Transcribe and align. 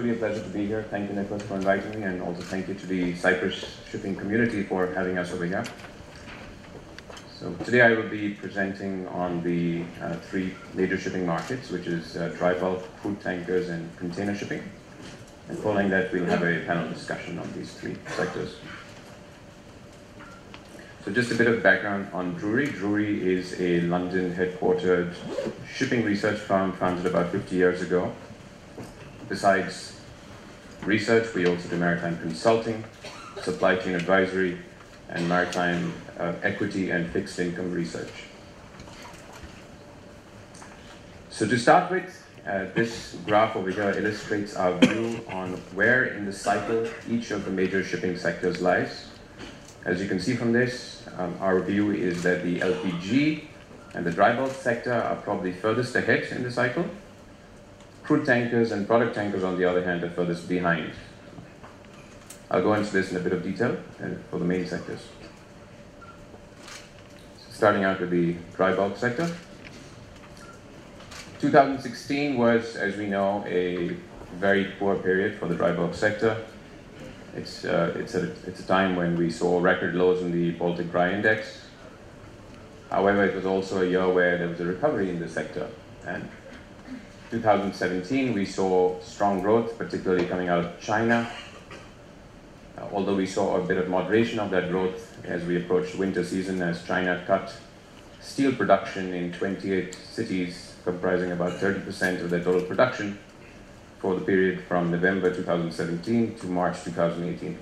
truly 0.00 0.16
a 0.16 0.18
pleasure 0.18 0.42
to 0.42 0.48
be 0.48 0.64
here. 0.64 0.82
Thank 0.88 1.10
you, 1.10 1.14
Nicholas, 1.14 1.42
for 1.42 1.56
inviting 1.56 2.00
me, 2.00 2.06
and 2.06 2.22
also 2.22 2.40
thank 2.40 2.68
you 2.68 2.72
to 2.74 2.86
the 2.86 3.14
Cyprus 3.16 3.76
shipping 3.90 4.16
community 4.16 4.62
for 4.62 4.86
having 4.94 5.18
us 5.18 5.30
over 5.30 5.44
here. 5.44 5.62
So 7.38 7.52
today 7.64 7.82
I 7.82 7.92
will 7.92 8.08
be 8.08 8.30
presenting 8.30 9.06
on 9.08 9.42
the 9.42 9.84
uh, 10.02 10.14
three 10.14 10.54
major 10.72 10.96
shipping 10.96 11.26
markets, 11.26 11.70
which 11.70 11.86
is 11.86 12.16
uh, 12.16 12.28
dry 12.38 12.54
bulk, 12.54 12.82
crude 13.02 13.20
tankers, 13.20 13.68
and 13.68 13.94
container 13.98 14.34
shipping. 14.34 14.62
And 15.48 15.58
following 15.58 15.90
that, 15.90 16.10
we'll 16.14 16.24
have 16.24 16.44
a 16.44 16.64
panel 16.64 16.88
discussion 16.88 17.38
on 17.38 17.52
these 17.52 17.74
three 17.74 17.96
sectors. 18.16 18.56
So 21.04 21.12
just 21.12 21.30
a 21.30 21.34
bit 21.34 21.46
of 21.46 21.62
background 21.62 22.08
on 22.14 22.36
Drewry. 22.36 22.68
Drewry 22.68 23.20
is 23.20 23.60
a 23.60 23.82
London 23.82 24.34
headquartered 24.34 25.14
shipping 25.70 26.04
research 26.04 26.38
firm 26.38 26.72
founded 26.72 27.04
about 27.04 27.32
50 27.32 27.54
years 27.54 27.82
ago. 27.82 28.14
Besides 29.30 29.96
research, 30.82 31.32
we 31.34 31.46
also 31.46 31.68
do 31.68 31.76
maritime 31.76 32.18
consulting, 32.18 32.82
supply 33.40 33.76
chain 33.76 33.94
advisory, 33.94 34.58
and 35.08 35.28
maritime 35.28 35.92
uh, 36.18 36.32
equity 36.42 36.90
and 36.90 37.08
fixed 37.12 37.38
income 37.38 37.72
research. 37.72 38.10
So 41.30 41.46
to 41.46 41.56
start 41.56 41.92
with, 41.92 42.26
uh, 42.44 42.66
this 42.74 43.16
graph 43.24 43.54
over 43.54 43.70
here 43.70 43.94
illustrates 43.96 44.56
our 44.56 44.76
view 44.78 45.24
on 45.28 45.52
where 45.74 46.06
in 46.06 46.26
the 46.26 46.32
cycle 46.32 46.88
each 47.08 47.30
of 47.30 47.44
the 47.44 47.52
major 47.52 47.84
shipping 47.84 48.16
sectors 48.16 48.60
lies. 48.60 49.06
As 49.84 50.02
you 50.02 50.08
can 50.08 50.18
see 50.18 50.34
from 50.34 50.52
this, 50.52 51.06
um, 51.18 51.36
our 51.40 51.60
view 51.60 51.92
is 51.92 52.24
that 52.24 52.42
the 52.42 52.58
LPG 52.58 53.44
and 53.94 54.04
the 54.04 54.10
dry 54.10 54.34
bulk 54.34 54.52
sector 54.52 54.92
are 54.92 55.16
probably 55.16 55.52
furthest 55.52 55.94
ahead 55.94 56.24
in 56.32 56.42
the 56.42 56.50
cycle. 56.50 56.84
Crude 58.10 58.26
tankers 58.26 58.72
and 58.72 58.88
product 58.88 59.14
tankers, 59.14 59.44
on 59.44 59.56
the 59.56 59.64
other 59.64 59.84
hand, 59.84 60.02
are 60.02 60.10
furthest 60.10 60.48
behind. 60.48 60.90
I'll 62.50 62.60
go 62.60 62.74
into 62.74 62.90
this 62.92 63.12
in 63.12 63.16
a 63.16 63.20
bit 63.20 63.32
of 63.32 63.44
detail 63.44 63.76
for 64.30 64.40
the 64.40 64.44
main 64.44 64.66
sectors. 64.66 65.06
Starting 67.52 67.84
out 67.84 68.00
with 68.00 68.10
the 68.10 68.34
dry 68.56 68.74
bulk 68.74 68.96
sector. 68.96 69.32
2016 71.40 72.36
was, 72.36 72.74
as 72.74 72.96
we 72.96 73.06
know, 73.06 73.44
a 73.46 73.96
very 74.40 74.64
poor 74.80 74.96
period 74.96 75.38
for 75.38 75.46
the 75.46 75.54
dry 75.54 75.70
bulk 75.70 75.94
sector. 75.94 76.44
It's, 77.36 77.64
uh, 77.64 77.94
it's, 77.96 78.16
a, 78.16 78.32
it's 78.44 78.58
a 78.58 78.66
time 78.66 78.96
when 78.96 79.16
we 79.16 79.30
saw 79.30 79.60
record 79.60 79.94
lows 79.94 80.20
in 80.20 80.32
the 80.32 80.50
Baltic 80.50 80.90
Dry 80.90 81.12
Index. 81.12 81.64
However, 82.90 83.24
it 83.24 83.36
was 83.36 83.46
also 83.46 83.82
a 83.82 83.86
year 83.86 84.12
where 84.12 84.36
there 84.36 84.48
was 84.48 84.58
a 84.58 84.64
recovery 84.64 85.10
in 85.10 85.20
the 85.20 85.28
sector. 85.28 85.70
And 86.04 86.28
2017, 87.30 88.34
we 88.34 88.44
saw 88.44 88.98
strong 89.00 89.40
growth, 89.40 89.78
particularly 89.78 90.26
coming 90.26 90.48
out 90.48 90.64
of 90.64 90.80
China. 90.80 91.30
Uh, 92.76 92.86
although 92.92 93.14
we 93.14 93.26
saw 93.26 93.56
a 93.56 93.64
bit 93.64 93.76
of 93.76 93.88
moderation 93.88 94.40
of 94.40 94.50
that 94.50 94.68
growth 94.68 95.24
as 95.24 95.44
we 95.44 95.56
approached 95.56 95.94
winter 95.94 96.24
season, 96.24 96.60
as 96.60 96.84
China 96.84 97.22
cut 97.26 97.54
steel 98.20 98.52
production 98.52 99.14
in 99.14 99.32
28 99.32 99.94
cities 99.94 100.74
comprising 100.84 101.30
about 101.30 101.52
30% 101.52 102.22
of 102.22 102.30
their 102.30 102.42
total 102.42 102.62
production 102.62 103.18
for 104.00 104.14
the 104.14 104.20
period 104.22 104.64
from 104.64 104.90
November 104.90 105.32
2017 105.32 106.36
to 106.36 106.46
March 106.46 106.82
2018. 106.82 107.58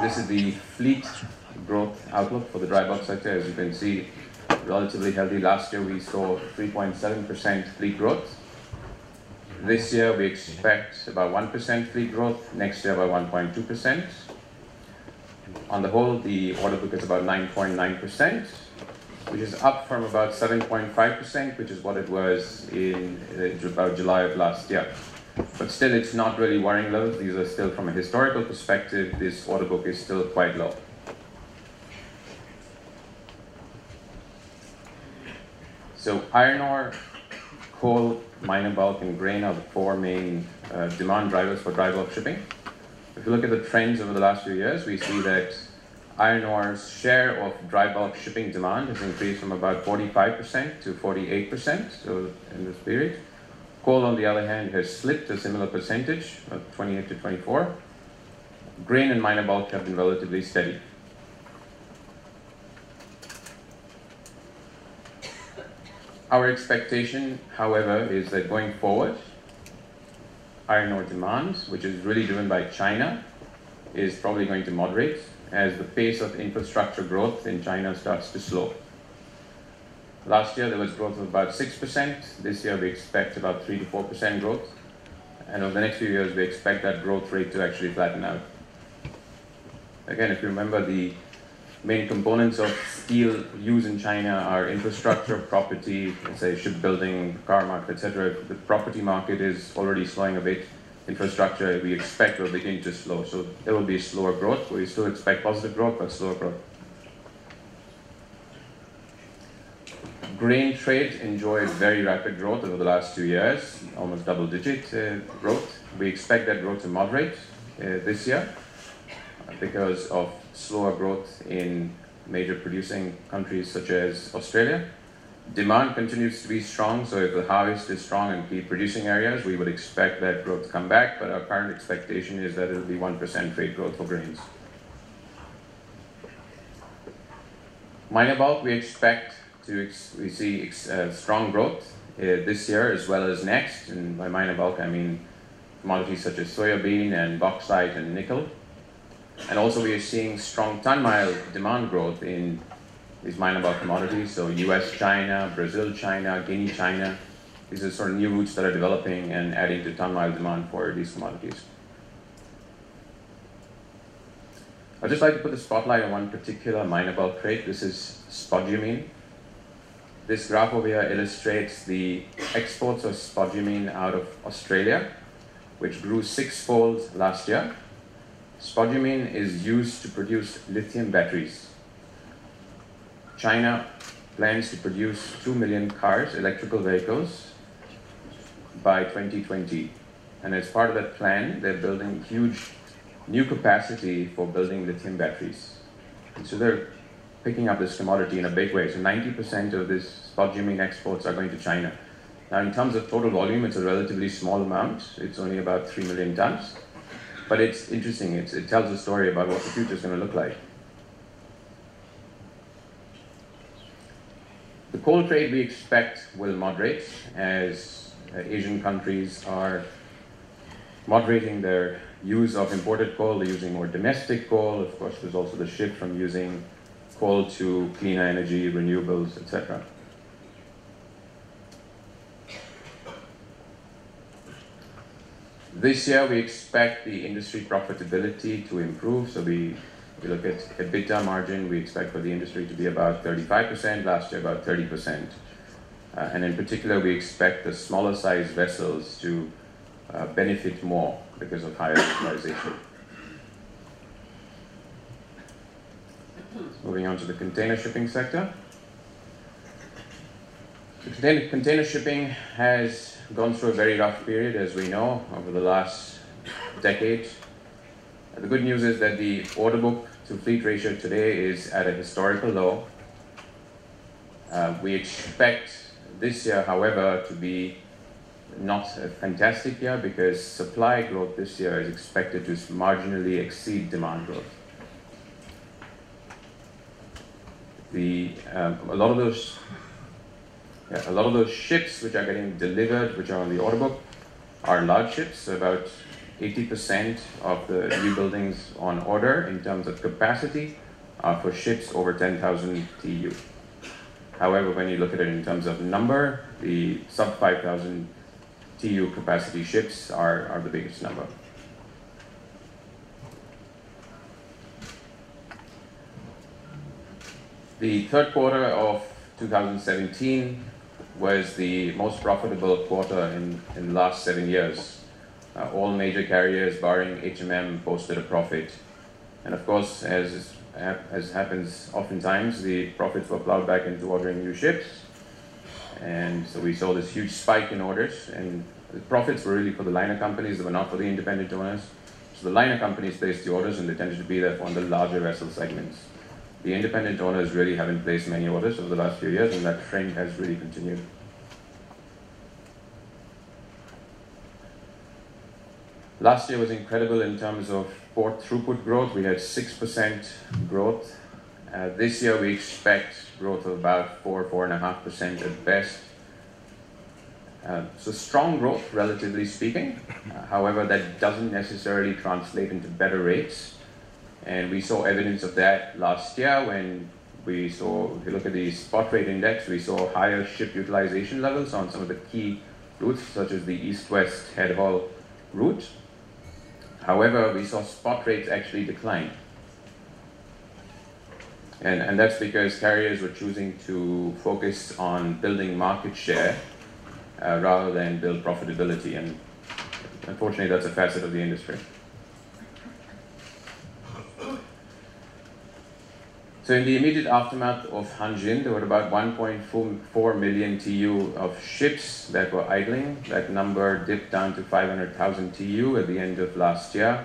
This 0.00 0.18
is 0.18 0.26
the 0.26 0.52
fleet 0.52 1.06
growth 1.66 2.08
outlook 2.12 2.50
for 2.52 2.58
the 2.58 2.66
dry 2.66 2.86
bulk 2.86 3.02
sector. 3.02 3.30
As 3.30 3.46
you 3.46 3.54
can 3.54 3.74
see, 3.74 4.06
relatively 4.66 5.12
healthy. 5.12 5.38
Last 5.38 5.72
year 5.72 5.82
we 5.82 6.00
saw 6.00 6.38
3.7% 6.56 7.68
fleet 7.68 7.98
growth. 7.98 8.38
This 9.62 9.92
year 9.92 10.16
we 10.16 10.26
expect 10.26 11.08
about 11.08 11.32
1% 11.32 11.88
fleet 11.88 12.12
growth, 12.12 12.54
next 12.54 12.84
year 12.84 12.94
about 12.94 13.30
1.2% 13.30 14.04
on 15.70 15.82
the 15.82 15.88
whole, 15.88 16.18
the 16.18 16.56
order 16.58 16.76
book 16.76 16.92
is 16.92 17.04
about 17.04 17.22
9.9%, 17.22 18.46
which 19.30 19.40
is 19.40 19.54
up 19.62 19.88
from 19.88 20.04
about 20.04 20.32
7.5%, 20.32 21.58
which 21.58 21.70
is 21.70 21.82
what 21.82 21.96
it 21.96 22.08
was 22.08 22.68
in 22.70 23.20
uh, 23.38 23.66
about 23.66 23.96
July 23.96 24.22
of 24.22 24.36
last 24.36 24.70
year. 24.70 24.92
But 25.58 25.70
still, 25.70 25.92
it's 25.92 26.14
not 26.14 26.38
really 26.38 26.58
worrying 26.58 26.92
levels. 26.92 27.18
These 27.18 27.36
are 27.36 27.46
still, 27.46 27.70
from 27.70 27.88
a 27.88 27.92
historical 27.92 28.42
perspective, 28.42 29.18
this 29.18 29.46
order 29.46 29.66
book 29.66 29.86
is 29.86 30.02
still 30.02 30.24
quite 30.24 30.56
low. 30.56 30.74
So, 36.06 36.22
iron 36.32 36.60
ore, 36.60 36.92
coal, 37.80 38.22
minor 38.40 38.70
bulk, 38.70 39.02
and 39.02 39.18
grain 39.18 39.42
are 39.42 39.52
the 39.52 39.60
four 39.60 39.96
main 39.96 40.46
uh, 40.72 40.86
demand 40.90 41.30
drivers 41.30 41.60
for 41.60 41.72
dry 41.72 41.90
bulk 41.90 42.12
shipping. 42.12 42.40
If 43.16 43.26
you 43.26 43.32
look 43.32 43.42
at 43.42 43.50
the 43.50 43.64
trends 43.64 44.00
over 44.00 44.12
the 44.12 44.20
last 44.20 44.44
few 44.44 44.54
years, 44.54 44.86
we 44.86 44.98
see 44.98 45.20
that 45.22 45.58
iron 46.16 46.44
ore's 46.44 46.88
share 46.88 47.42
of 47.42 47.54
dry 47.68 47.92
bulk 47.92 48.14
shipping 48.14 48.52
demand 48.52 48.88
has 48.90 49.02
increased 49.02 49.40
from 49.40 49.50
about 49.50 49.84
45% 49.84 50.80
to 50.84 50.92
48% 50.92 51.90
so 52.04 52.32
in 52.54 52.64
this 52.66 52.76
period. 52.84 53.18
Coal, 53.82 54.04
on 54.04 54.14
the 54.14 54.26
other 54.26 54.46
hand, 54.46 54.70
has 54.74 54.96
slipped 54.96 55.28
a 55.30 55.36
similar 55.36 55.66
percentage, 55.66 56.36
of 56.52 56.62
28 56.76 57.08
to 57.08 57.14
24. 57.16 57.74
Grain 58.86 59.10
and 59.10 59.20
minor 59.20 59.42
bulk 59.42 59.72
have 59.72 59.84
been 59.84 59.96
relatively 59.96 60.40
steady. 60.40 60.78
Our 66.28 66.50
expectation, 66.50 67.38
however, 67.56 68.04
is 68.04 68.30
that 68.30 68.48
going 68.48 68.74
forward, 68.74 69.16
iron 70.68 70.92
ore 70.92 71.04
demand, 71.04 71.54
which 71.68 71.84
is 71.84 72.04
really 72.04 72.26
driven 72.26 72.48
by 72.48 72.64
China, 72.64 73.24
is 73.94 74.16
probably 74.16 74.44
going 74.44 74.64
to 74.64 74.72
moderate 74.72 75.20
as 75.52 75.78
the 75.78 75.84
pace 75.84 76.20
of 76.20 76.40
infrastructure 76.40 77.04
growth 77.04 77.46
in 77.46 77.62
China 77.62 77.94
starts 77.94 78.32
to 78.32 78.40
slow. 78.40 78.74
Last 80.26 80.56
year 80.56 80.68
there 80.68 80.78
was 80.78 80.92
growth 80.94 81.16
of 81.16 81.28
about 81.28 81.50
6%. 81.50 82.42
This 82.42 82.64
year 82.64 82.76
we 82.76 82.88
expect 82.88 83.36
about 83.36 83.64
3 83.64 83.78
to 83.78 83.84
4% 83.84 84.40
growth. 84.40 84.68
And 85.48 85.62
over 85.62 85.74
the 85.74 85.80
next 85.80 85.98
few 85.98 86.08
years 86.08 86.34
we 86.34 86.42
expect 86.42 86.82
that 86.82 87.04
growth 87.04 87.30
rate 87.30 87.52
to 87.52 87.62
actually 87.62 87.92
flatten 87.92 88.24
out. 88.24 88.40
Again, 90.08 90.32
if 90.32 90.42
you 90.42 90.48
remember 90.48 90.84
the 90.84 91.12
main 91.86 92.08
components 92.08 92.58
of 92.58 92.70
steel 92.92 93.44
used 93.60 93.86
in 93.86 93.96
China 93.96 94.30
are 94.30 94.68
infrastructure, 94.68 95.38
property, 95.38 96.14
say 96.34 96.56
shipbuilding, 96.56 97.38
car 97.46 97.64
market, 97.64 97.92
etc. 97.94 98.34
The 98.48 98.56
property 98.56 99.00
market 99.00 99.40
is 99.40 99.72
already 99.76 100.04
slowing 100.04 100.36
a 100.36 100.40
bit. 100.40 100.66
Infrastructure 101.06 101.80
we 101.80 101.92
expect 101.92 102.40
will 102.40 102.50
begin 102.50 102.82
to 102.82 102.92
slow. 102.92 103.22
So 103.22 103.46
there 103.64 103.72
will 103.72 103.84
be 103.84 104.00
slower 104.00 104.32
growth. 104.32 104.68
but 104.68 104.78
We 104.78 104.86
still 104.86 105.06
expect 105.06 105.44
positive 105.44 105.76
growth, 105.76 106.00
but 106.00 106.10
slower 106.10 106.34
growth. 106.34 106.60
Grain 110.36 110.76
trade 110.76 111.20
enjoyed 111.22 111.70
very 111.70 112.02
rapid 112.02 112.38
growth 112.38 112.64
over 112.64 112.76
the 112.76 112.84
last 112.84 113.14
two 113.14 113.24
years, 113.24 113.82
almost 113.96 114.26
double 114.26 114.48
digit 114.48 114.92
uh, 114.92 115.18
growth. 115.40 115.78
We 115.98 116.08
expect 116.08 116.46
that 116.46 116.60
growth 116.60 116.82
to 116.82 116.88
moderate 116.88 117.34
uh, 117.80 118.02
this 118.04 118.26
year 118.26 118.52
because 119.60 120.08
of 120.08 120.30
slower 120.56 120.92
growth 120.92 121.46
in 121.46 121.92
major 122.26 122.54
producing 122.54 123.16
countries 123.30 123.70
such 123.70 123.90
as 123.90 124.34
Australia. 124.34 124.88
Demand 125.54 125.94
continues 125.94 126.42
to 126.42 126.48
be 126.48 126.60
strong, 126.60 127.06
so 127.06 127.18
if 127.18 127.32
the 127.32 127.46
harvest 127.46 127.88
is 127.88 128.04
strong 128.04 128.34
in 128.34 128.46
key 128.48 128.60
producing 128.62 129.06
areas, 129.06 129.44
we 129.44 129.56
would 129.56 129.68
expect 129.68 130.20
that 130.20 130.44
growth 130.44 130.64
to 130.64 130.68
come 130.68 130.88
back, 130.88 131.20
but 131.20 131.30
our 131.30 131.40
current 131.40 131.72
expectation 131.72 132.42
is 132.42 132.56
that 132.56 132.68
it 132.68 132.74
will 132.74 132.82
be 132.82 132.96
1% 132.96 133.54
trade 133.54 133.76
growth 133.76 133.96
for 133.96 134.04
grains. 134.04 134.40
Minor 138.10 138.36
bulk, 138.36 138.64
we 138.64 138.72
expect 138.72 139.34
to 139.66 139.90
we 140.18 140.28
see 140.28 140.62
ex- 140.62 140.88
uh, 140.88 141.12
strong 141.12 141.50
growth 141.50 141.92
uh, 142.18 142.22
this 142.46 142.68
year 142.68 142.92
as 142.92 143.08
well 143.08 143.24
as 143.30 143.44
next, 143.44 143.88
and 143.88 144.16
by 144.16 144.28
minor 144.28 144.54
bulk 144.54 144.80
I 144.80 144.86
mean 144.86 145.20
commodities 145.82 146.22
such 146.22 146.38
as 146.38 146.48
soybean 146.48 147.12
and 147.12 147.38
bauxite 147.38 147.96
and 147.96 148.14
nickel. 148.14 148.48
And 149.48 149.58
also 149.58 149.82
we 149.82 149.92
are 149.94 150.00
seeing 150.00 150.38
strong 150.38 150.80
ton 150.80 151.02
mile 151.02 151.32
demand 151.52 151.90
growth 151.90 152.22
in 152.22 152.60
these 153.22 153.38
minor 153.38 153.60
bulk 153.60 153.78
commodities. 153.80 154.32
So 154.32 154.48
US 154.48 154.92
China, 154.92 155.52
Brazil 155.54 155.92
China, 155.92 156.42
Guinea 156.46 156.68
China. 156.68 157.16
These 157.70 157.84
are 157.84 157.90
sort 157.90 158.10
of 158.10 158.16
new 158.16 158.30
routes 158.30 158.54
that 158.54 158.64
are 158.64 158.72
developing 158.72 159.32
and 159.32 159.54
adding 159.54 159.84
to 159.84 159.94
ton 159.94 160.14
mile 160.14 160.32
demand 160.32 160.68
for 160.70 160.92
these 160.92 161.12
commodities. 161.12 161.64
I'd 165.02 165.10
just 165.10 165.22
like 165.22 165.34
to 165.34 165.40
put 165.40 165.50
the 165.50 165.58
spotlight 165.58 166.02
on 166.02 166.10
one 166.10 166.30
particular 166.30 166.84
minor 166.84 167.12
bulk 167.12 167.40
trade. 167.40 167.64
This 167.66 167.82
is 167.82 168.24
spodumene. 168.30 169.04
This 170.26 170.48
graph 170.48 170.72
over 170.72 170.88
here 170.88 171.02
illustrates 171.02 171.84
the 171.84 172.24
exports 172.54 173.04
of 173.04 173.14
spodumene 173.14 173.92
out 173.92 174.14
of 174.14 174.26
Australia, 174.44 175.12
which 175.78 176.02
grew 176.02 176.22
sixfold 176.22 177.14
last 177.14 177.46
year 177.46 177.76
Spodumene 178.66 179.32
is 179.32 179.64
used 179.64 180.02
to 180.02 180.08
produce 180.08 180.58
lithium 180.68 181.12
batteries. 181.12 181.68
China 183.38 183.86
plans 184.36 184.70
to 184.70 184.76
produce 184.78 185.36
2 185.44 185.54
million 185.54 185.88
cars, 185.88 186.34
electrical 186.34 186.80
vehicles, 186.80 187.52
by 188.82 189.04
2020. 189.04 189.88
And 190.42 190.52
as 190.52 190.68
part 190.68 190.90
of 190.90 190.96
that 190.96 191.14
plan, 191.14 191.60
they're 191.62 191.78
building 191.78 192.24
huge 192.24 192.72
new 193.28 193.44
capacity 193.44 194.26
for 194.26 194.48
building 194.48 194.84
lithium 194.84 195.16
batteries. 195.16 195.76
And 196.34 196.44
so 196.44 196.58
they're 196.58 196.88
picking 197.44 197.68
up 197.68 197.78
this 197.78 197.96
commodity 197.96 198.40
in 198.40 198.46
a 198.46 198.50
big 198.50 198.74
way. 198.74 198.90
So 198.90 198.98
90% 198.98 199.74
of 199.74 199.86
this 199.86 200.32
spodumene 200.34 200.80
exports 200.80 201.24
are 201.24 201.32
going 201.32 201.50
to 201.50 201.58
China. 201.58 201.92
Now, 202.50 202.58
in 202.58 202.74
terms 202.74 202.96
of 202.96 203.08
total 203.08 203.30
volume, 203.30 203.64
it's 203.64 203.76
a 203.76 203.84
relatively 203.84 204.28
small 204.28 204.60
amount. 204.60 205.18
It's 205.18 205.38
only 205.38 205.58
about 205.58 205.88
3 205.88 206.04
million 206.08 206.34
tons. 206.34 206.74
But 207.48 207.60
it's 207.60 207.90
interesting. 207.90 208.34
It's, 208.34 208.54
it 208.54 208.68
tells 208.68 208.90
a 208.90 208.98
story 208.98 209.30
about 209.30 209.48
what 209.48 209.62
the 209.62 209.70
future 209.70 209.94
is 209.94 210.02
going 210.02 210.18
to 210.18 210.24
look 210.24 210.34
like. 210.34 210.56
The 214.92 214.98
coal 214.98 215.26
trade 215.26 215.52
we 215.52 215.60
expect 215.60 216.28
will 216.36 216.54
moderate 216.54 217.08
as 217.34 218.14
uh, 218.34 218.40
Asian 218.40 218.82
countries 218.82 219.44
are 219.46 219.84
moderating 221.06 221.60
their 221.60 222.00
use 222.24 222.56
of 222.56 222.72
imported 222.72 223.16
coal, 223.16 223.38
they're 223.38 223.48
using 223.48 223.72
more 223.72 223.86
domestic 223.86 224.48
coal. 224.48 224.80
Of 224.80 224.98
course, 224.98 225.14
there's 225.20 225.34
also 225.34 225.56
the 225.56 225.66
shift 225.66 225.96
from 225.96 226.18
using 226.18 226.64
coal 227.18 227.48
to 227.50 227.90
cleaner 227.98 228.22
energy, 228.22 228.72
renewables, 228.72 229.40
etc. 229.40 229.82
This 235.78 236.08
year, 236.08 236.26
we 236.26 236.38
expect 236.38 237.04
the 237.04 237.26
industry 237.26 237.60
profitability 237.60 238.66
to 238.70 238.78
improve. 238.78 239.30
So 239.30 239.42
we, 239.42 239.76
we 240.22 240.28
look 240.28 240.46
at 240.46 240.60
EBITDA 240.78 241.22
margin, 241.22 241.68
we 241.68 241.78
expect 241.78 242.12
for 242.12 242.18
the 242.18 242.32
industry 242.32 242.66
to 242.66 242.72
be 242.72 242.86
about 242.86 243.22
35%, 243.22 244.06
last 244.06 244.32
year 244.32 244.40
about 244.40 244.64
30%. 244.64 245.26
Uh, 246.16 246.20
and 246.32 246.46
in 246.46 246.56
particular, 246.56 246.98
we 246.98 247.14
expect 247.14 247.64
the 247.64 247.74
smaller 247.74 248.16
size 248.16 248.46
vessels 248.52 249.20
to 249.20 249.52
uh, 250.14 250.24
benefit 250.28 250.82
more 250.82 251.20
because 251.38 251.62
of 251.62 251.76
higher 251.76 251.98
utilization. 251.98 252.72
Moving 256.84 257.06
on 257.06 257.18
to 257.18 257.26
the 257.26 257.34
container 257.34 257.76
shipping 257.76 258.08
sector. 258.08 258.50
Container 261.20 261.84
shipping 261.84 262.30
has 262.56 263.15
gone 263.34 263.54
through 263.54 263.70
a 263.70 263.72
very 263.72 263.98
rough 263.98 264.24
period, 264.24 264.56
as 264.56 264.74
we 264.74 264.88
know, 264.88 265.24
over 265.34 265.50
the 265.50 265.60
last 265.60 266.18
decade. 266.80 267.28
The 268.36 268.46
good 268.46 268.62
news 268.62 268.82
is 268.82 269.00
that 269.00 269.18
the 269.18 269.44
order 269.56 269.78
book 269.78 270.06
to 270.28 270.36
fleet 270.36 270.64
ratio 270.64 270.94
today 270.94 271.38
is 271.38 271.70
at 271.70 271.86
a 271.86 271.92
historical 271.92 272.50
low. 272.50 272.84
Uh, 274.50 274.74
we 274.82 274.94
expect 274.94 275.70
this 276.20 276.46
year, 276.46 276.62
however, 276.62 277.24
to 277.26 277.34
be 277.34 277.78
not 278.58 278.86
a 278.98 279.08
fantastic 279.08 279.80
year 279.80 279.98
because 279.98 280.42
supply 280.42 281.02
growth 281.02 281.36
this 281.36 281.58
year 281.58 281.80
is 281.80 281.88
expected 281.88 282.44
to 282.44 282.52
marginally 282.72 283.38
exceed 283.38 283.90
demand 283.90 284.26
growth. 284.26 284.44
The, 287.92 288.32
um, 288.52 288.78
a 288.90 288.94
lot 288.94 289.10
of 289.10 289.16
those 289.16 289.58
yeah, 290.90 291.10
a 291.10 291.12
lot 291.12 291.26
of 291.26 291.32
those 291.32 291.50
ships 291.50 292.02
which 292.02 292.14
are 292.14 292.24
getting 292.24 292.56
delivered, 292.58 293.16
which 293.16 293.30
are 293.30 293.42
on 293.42 293.54
the 293.54 293.60
order 293.60 293.76
book, 293.76 294.00
are 294.64 294.82
large 294.82 295.14
ships. 295.14 295.48
About 295.48 295.88
80% 296.40 297.18
of 297.42 297.66
the 297.66 297.88
new 298.02 298.14
buildings 298.14 298.72
on 298.78 299.00
order 299.00 299.46
in 299.48 299.62
terms 299.64 299.86
of 299.86 300.00
capacity 300.00 300.76
are 301.20 301.40
for 301.40 301.52
ships 301.52 301.94
over 301.94 302.12
10,000 302.12 302.86
TEU. 303.02 303.32
However, 304.38 304.70
when 304.72 304.88
you 304.88 304.98
look 304.98 305.14
at 305.14 305.20
it 305.20 305.28
in 305.28 305.44
terms 305.44 305.66
of 305.66 305.80
number, 305.80 306.44
the 306.60 307.00
sub 307.08 307.38
5,000 307.38 308.06
TEU 308.78 309.10
capacity 309.12 309.64
ships 309.64 310.10
are, 310.10 310.48
are 310.48 310.60
the 310.60 310.68
biggest 310.68 311.02
number. 311.02 311.26
The 317.80 318.04
third 318.08 318.32
quarter 318.32 318.64
of 318.64 319.02
2017 319.38 320.64
was 321.18 321.56
the 321.56 321.92
most 321.92 322.22
profitable 322.22 322.76
quarter 322.84 323.26
in, 323.36 323.60
in 323.76 323.88
the 323.88 323.94
last 323.94 324.24
seven 324.24 324.48
years. 324.48 325.00
Uh, 325.54 325.70
all 325.72 325.90
major 325.90 326.22
carriers, 326.22 326.78
barring 326.78 327.18
HMM, 327.22 327.82
posted 327.84 328.18
a 328.18 328.22
profit. 328.22 328.70
And 329.44 329.54
of 329.54 329.64
course, 329.64 330.02
as, 330.02 330.52
as 330.74 331.32
happens 331.32 331.90
oftentimes, 331.94 332.62
the 332.62 332.90
profits 332.90 333.30
were 333.30 333.38
plowed 333.38 333.66
back 333.66 333.86
into 333.86 334.06
ordering 334.06 334.44
new 334.44 334.52
ships 334.52 334.84
and 336.00 336.46
so 336.46 336.60
we 336.60 336.74
saw 336.74 336.92
this 336.92 337.10
huge 337.10 337.30
spike 337.30 337.72
in 337.72 337.80
orders, 337.80 338.28
and 338.28 338.64
the 338.92 339.00
profits 339.00 339.44
were 339.44 339.54
really 339.54 339.72
for 339.72 339.82
the 339.82 339.90
liner 339.90 340.18
companies, 340.18 340.58
they 340.58 340.64
were 340.64 340.70
not 340.70 340.90
for 340.90 340.96
the 340.96 341.04
independent 341.04 341.52
owners. 341.52 341.80
So 342.34 342.48
the 342.48 342.52
liner 342.52 342.78
companies 342.78 343.16
placed 343.16 343.44
the 343.44 343.52
orders, 343.52 343.78
and 343.78 343.88
they 343.88 343.94
tended 343.94 344.18
to 344.18 344.24
be 344.24 344.40
there 344.40 344.56
for 344.56 344.68
the 344.70 344.82
larger 344.82 345.20
vessel 345.20 345.48
segments. 345.48 345.98
The 346.66 346.74
independent 346.74 347.20
owners 347.20 347.52
really 347.52 347.76
haven't 347.76 348.02
placed 348.02 348.26
many 348.28 348.48
orders 348.48 348.78
over 348.80 348.88
the 348.88 348.96
last 348.96 349.20
few 349.20 349.28
years, 349.28 349.54
and 349.54 349.64
that 349.64 349.88
trend 349.88 350.12
has 350.14 350.36
really 350.36 350.56
continued. 350.56 351.00
Last 356.20 356.50
year 356.50 356.58
was 356.58 356.70
incredible 356.70 357.22
in 357.22 357.38
terms 357.38 357.70
of 357.70 357.86
port 358.14 358.40
throughput 358.40 358.82
growth. 358.82 359.14
We 359.14 359.22
had 359.22 359.36
6% 359.36 360.32
growth 360.68 361.16
uh, 361.72 361.90
this 361.90 362.22
year 362.22 362.40
we 362.40 362.54
expect 362.54 363.16
growth 363.38 363.66
of 363.66 363.72
about 363.72 364.22
4 364.22 364.44
4.5% 364.44 365.42
at 365.42 365.64
best. 365.64 365.98
Uh, 367.64 367.84
so 367.98 368.12
strong 368.12 368.58
growth, 368.58 368.94
relatively 368.94 369.44
speaking. 369.44 370.00
Uh, 370.30 370.46
however, 370.46 370.86
that 370.86 371.20
doesn't 371.20 371.52
necessarily 371.52 372.14
translate 372.14 372.70
into 372.70 372.88
better 372.88 373.22
rates. 373.22 373.74
And 374.46 374.70
we 374.70 374.80
saw 374.80 375.02
evidence 375.02 375.42
of 375.42 375.56
that 375.56 375.98
last 375.98 376.38
year 376.38 376.64
when 376.64 377.10
we 377.44 377.68
saw, 377.68 378.16
if 378.16 378.26
you 378.26 378.32
look 378.32 378.46
at 378.46 378.52
the 378.52 378.70
spot 378.70 379.12
rate 379.12 379.28
index, 379.28 379.66
we 379.68 379.80
saw 379.80 380.08
higher 380.12 380.46
ship 380.46 380.74
utilization 380.74 381.42
levels 381.42 381.74
on 381.74 381.90
some 381.90 382.02
of 382.02 382.08
the 382.08 382.14
key 382.14 382.60
routes, 383.00 383.22
such 383.22 383.50
as 383.50 383.64
the 383.64 383.74
east-west 383.74 384.52
head 384.54 384.76
haul 384.76 385.08
route. 385.52 385.88
However, 387.02 387.52
we 387.52 387.64
saw 387.64 387.82
spot 387.82 388.24
rates 388.26 388.48
actually 388.48 388.84
decline. 388.84 389.30
And, 391.80 392.00
and 392.00 392.18
that's 392.18 392.38
because 392.38 392.78
carriers 392.78 393.20
were 393.20 393.28
choosing 393.28 393.78
to 393.86 394.34
focus 394.42 394.98
on 394.98 395.40
building 395.40 395.76
market 395.76 396.16
share 396.16 396.56
uh, 397.42 397.58
rather 397.62 397.92
than 397.92 398.20
build 398.20 398.42
profitability. 398.42 399.18
And 399.18 399.38
unfortunately, 400.26 400.68
that's 400.68 400.86
a 400.86 400.90
facet 400.90 401.22
of 401.22 401.32
the 401.32 401.40
industry. 401.40 401.76
So 406.66 406.74
in 406.74 406.84
the 406.84 406.96
immediate 406.96 407.26
aftermath 407.26 407.86
of 407.92 408.12
Hanjin, 408.18 408.64
there 408.64 408.72
were 408.72 408.82
about 408.82 409.12
1.4 409.12 410.40
million 410.40 410.80
TEU 410.80 411.32
of 411.36 411.62
ships 411.62 412.26
that 412.30 412.52
were 412.52 412.68
idling. 412.68 413.22
That 413.28 413.52
number 413.52 414.04
dipped 414.04 414.32
down 414.32 414.56
to 414.56 414.64
500,000 414.64 415.52
TEU 415.52 415.96
at 415.96 416.08
the 416.08 416.18
end 416.18 416.40
of 416.40 416.56
last 416.56 416.92
year. 416.96 417.24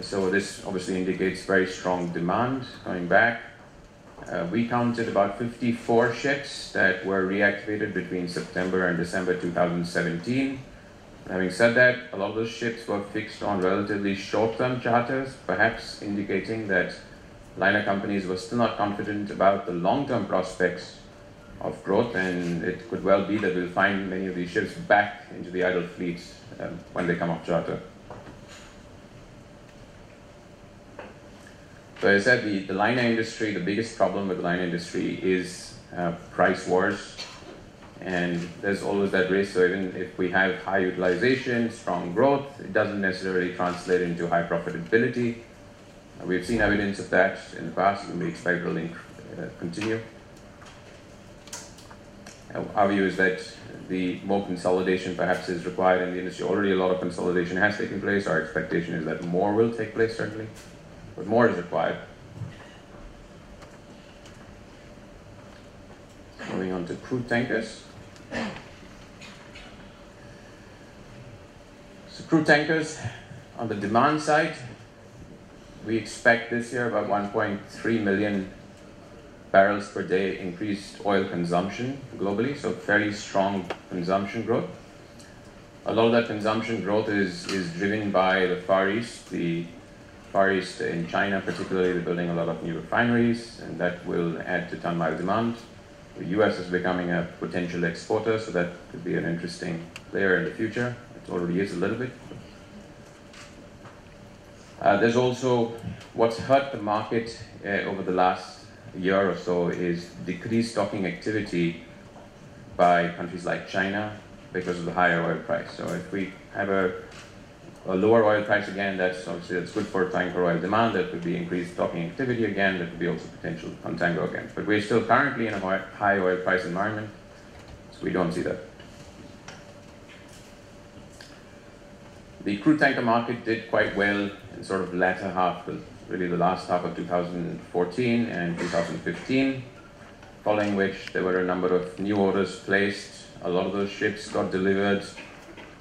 So 0.00 0.30
this 0.30 0.64
obviously 0.64 0.96
indicates 0.96 1.44
very 1.44 1.66
strong 1.66 2.10
demand 2.12 2.66
going 2.84 3.08
back. 3.08 3.42
Uh, 4.30 4.46
we 4.52 4.68
counted 4.68 5.08
about 5.08 5.40
54 5.40 6.14
ships 6.14 6.70
that 6.70 7.04
were 7.04 7.26
reactivated 7.26 7.92
between 7.94 8.28
September 8.28 8.86
and 8.86 8.96
December 8.96 9.34
2017. 9.34 10.60
Having 11.28 11.50
said 11.50 11.74
that, 11.74 11.98
a 12.12 12.16
lot 12.16 12.30
of 12.30 12.36
those 12.36 12.48
ships 12.48 12.86
were 12.86 13.02
fixed 13.12 13.42
on 13.42 13.60
relatively 13.60 14.14
short-term 14.14 14.80
charters, 14.80 15.34
perhaps 15.48 16.00
indicating 16.00 16.68
that 16.68 16.94
liner 17.56 17.84
companies 17.84 18.26
were 18.26 18.36
still 18.36 18.58
not 18.58 18.76
confident 18.76 19.30
about 19.30 19.66
the 19.66 19.72
long-term 19.72 20.26
prospects 20.26 20.98
of 21.60 21.82
growth, 21.84 22.14
and 22.14 22.64
it 22.64 22.88
could 22.88 23.04
well 23.04 23.24
be 23.24 23.36
that 23.38 23.54
we'll 23.54 23.68
find 23.68 24.10
many 24.10 24.26
of 24.26 24.34
these 24.34 24.50
ships 24.50 24.74
back 24.74 25.26
into 25.36 25.50
the 25.50 25.64
idle 25.64 25.86
fleets 25.86 26.34
um, 26.60 26.78
when 26.92 27.06
they 27.06 27.14
come 27.14 27.30
off 27.30 27.46
charter. 27.46 27.80
So 32.00 32.08
as 32.08 32.26
I 32.26 32.30
said, 32.30 32.44
the, 32.44 32.58
the 32.60 32.74
liner 32.74 33.02
industry, 33.02 33.52
the 33.52 33.60
biggest 33.60 33.96
problem 33.96 34.26
with 34.26 34.38
the 34.38 34.42
liner 34.42 34.64
industry 34.64 35.20
is 35.22 35.78
uh, 35.96 36.12
price 36.32 36.66
wars. 36.66 37.16
And 38.00 38.48
there's 38.60 38.82
always 38.82 39.12
that 39.12 39.30
risk. 39.30 39.54
So 39.54 39.64
even 39.64 39.94
if 39.94 40.18
we 40.18 40.28
have 40.32 40.60
high 40.64 40.78
utilization, 40.78 41.70
strong 41.70 42.12
growth, 42.12 42.58
it 42.58 42.72
doesn't 42.72 43.00
necessarily 43.00 43.54
translate 43.54 44.02
into 44.02 44.26
high 44.26 44.42
profitability. 44.42 45.42
Uh, 46.22 46.26
we've 46.26 46.46
seen 46.46 46.60
evidence 46.60 46.98
of 46.98 47.10
that 47.10 47.38
in 47.58 47.66
the 47.66 47.72
past, 47.72 48.08
and 48.08 48.18
we 48.18 48.28
expect 48.28 48.64
it 48.64 48.66
will 48.66 48.78
uh, 48.78 49.48
continue. 49.58 50.00
Our 52.74 52.88
view 52.88 53.06
is 53.06 53.16
that 53.16 53.40
the 53.88 54.20
more 54.24 54.44
consolidation 54.44 55.16
perhaps 55.16 55.48
is 55.48 55.64
required 55.64 56.02
in 56.02 56.12
the 56.12 56.18
industry. 56.18 56.44
Already 56.44 56.72
a 56.72 56.76
lot 56.76 56.90
of 56.90 57.00
consolidation 57.00 57.56
has 57.56 57.78
taken 57.78 58.00
place. 58.00 58.26
Our 58.26 58.42
expectation 58.42 58.94
is 58.94 59.06
that 59.06 59.24
more 59.24 59.54
will 59.54 59.72
take 59.72 59.94
place, 59.94 60.16
certainly 60.16 60.46
but 61.16 61.26
more 61.26 61.48
is 61.48 61.56
required. 61.56 61.98
Moving 66.50 66.72
on 66.72 66.86
to 66.86 66.94
crude 66.96 67.28
tankers. 67.28 67.84
So 72.10 72.24
Crude 72.28 72.46
tankers, 72.46 72.98
on 73.58 73.68
the 73.68 73.74
demand 73.74 74.20
side, 74.20 74.54
we 75.86 75.96
expect 75.96 76.50
this 76.50 76.72
year 76.72 76.88
about 76.88 77.08
1.3 77.08 78.02
million 78.02 78.50
barrels 79.50 79.88
per 79.88 80.02
day 80.02 80.38
increased 80.38 81.04
oil 81.04 81.24
consumption 81.28 82.00
globally, 82.16 82.56
so 82.56 82.72
fairly 82.72 83.12
strong 83.12 83.68
consumption 83.90 84.42
growth. 84.42 84.70
A 85.84 85.92
lot 85.92 86.06
of 86.06 86.12
that 86.12 86.26
consumption 86.26 86.82
growth 86.82 87.08
is, 87.08 87.46
is 87.52 87.72
driven 87.74 88.12
by 88.12 88.46
the 88.46 88.56
Far 88.56 88.88
East. 88.88 89.28
The 89.30 89.66
Far 90.32 90.52
East 90.52 90.80
in 90.80 91.08
China, 91.08 91.40
particularly, 91.40 91.92
they're 91.92 92.02
building 92.02 92.30
a 92.30 92.34
lot 92.34 92.48
of 92.48 92.62
new 92.62 92.74
refineries, 92.74 93.60
and 93.60 93.78
that 93.80 94.06
will 94.06 94.40
add 94.42 94.70
to 94.70 94.76
ton 94.76 94.96
mile 94.96 95.16
demand. 95.16 95.56
The 96.16 96.26
US 96.38 96.58
is 96.58 96.68
becoming 96.70 97.10
a 97.10 97.28
potential 97.40 97.84
exporter, 97.84 98.38
so 98.38 98.52
that 98.52 98.70
could 98.90 99.04
be 99.04 99.16
an 99.16 99.24
interesting 99.24 99.84
player 100.10 100.36
in 100.38 100.44
the 100.44 100.52
future. 100.52 100.94
It 101.16 101.30
already 101.30 101.60
is 101.60 101.72
a 101.72 101.76
little 101.76 101.96
bit. 101.96 102.10
Uh, 104.82 104.96
there's 104.96 105.14
also 105.14 105.72
what's 106.12 106.38
hurt 106.38 106.72
the 106.72 106.78
market 106.78 107.38
uh, 107.64 107.68
over 107.90 108.02
the 108.02 108.10
last 108.10 108.64
year 108.98 109.30
or 109.30 109.36
so 109.36 109.68
is 109.68 110.10
decreased 110.26 110.72
stocking 110.72 111.06
activity 111.06 111.84
by 112.76 113.08
countries 113.10 113.46
like 113.46 113.68
China 113.68 114.18
because 114.52 114.80
of 114.80 114.84
the 114.84 114.92
higher 114.92 115.22
oil 115.22 115.38
price. 115.44 115.70
So 115.76 115.86
if 115.86 116.10
we 116.10 116.32
have 116.52 116.68
a, 116.68 116.92
a 117.86 117.94
lower 117.94 118.24
oil 118.24 118.42
price 118.42 118.66
again, 118.66 118.98
that's 118.98 119.28
obviously 119.28 119.60
that's 119.60 119.70
good 119.70 119.86
for 119.86 120.10
tanker 120.10 120.44
oil 120.44 120.58
demand. 120.58 120.96
That 120.96 121.12
could 121.12 121.22
be 121.22 121.36
increased 121.36 121.74
stocking 121.74 122.02
activity 122.02 122.46
again. 122.46 122.80
That 122.80 122.90
could 122.90 122.98
be 122.98 123.06
also 123.06 123.28
potential 123.28 123.70
contango 123.84 124.28
again. 124.28 124.50
But 124.52 124.66
we're 124.66 124.82
still 124.82 125.04
currently 125.04 125.46
in 125.46 125.54
a 125.54 125.60
high 125.60 126.18
oil 126.18 126.38
price 126.38 126.64
environment, 126.64 127.08
so 127.92 127.98
we 128.02 128.10
don't 128.10 128.32
see 128.32 128.42
that. 128.42 128.71
The 132.44 132.56
crude 132.56 132.80
tanker 132.80 133.02
market 133.02 133.44
did 133.44 133.70
quite 133.70 133.94
well 133.94 134.28
in 134.56 134.64
sort 134.64 134.80
of 134.80 134.92
latter 134.92 135.30
half, 135.30 135.68
really 136.08 136.26
the 136.26 136.36
last 136.36 136.68
half 136.68 136.84
of 136.84 136.96
2014 136.96 138.26
and 138.26 138.58
2015, 138.58 139.62
following 140.42 140.74
which 140.74 141.12
there 141.12 141.22
were 141.22 141.38
a 141.38 141.44
number 141.44 141.68
of 141.68 142.00
new 142.00 142.16
orders 142.16 142.58
placed. 142.58 143.26
A 143.42 143.48
lot 143.48 143.66
of 143.66 143.72
those 143.72 143.90
ships 143.90 144.28
got 144.28 144.50
delivered 144.50 145.04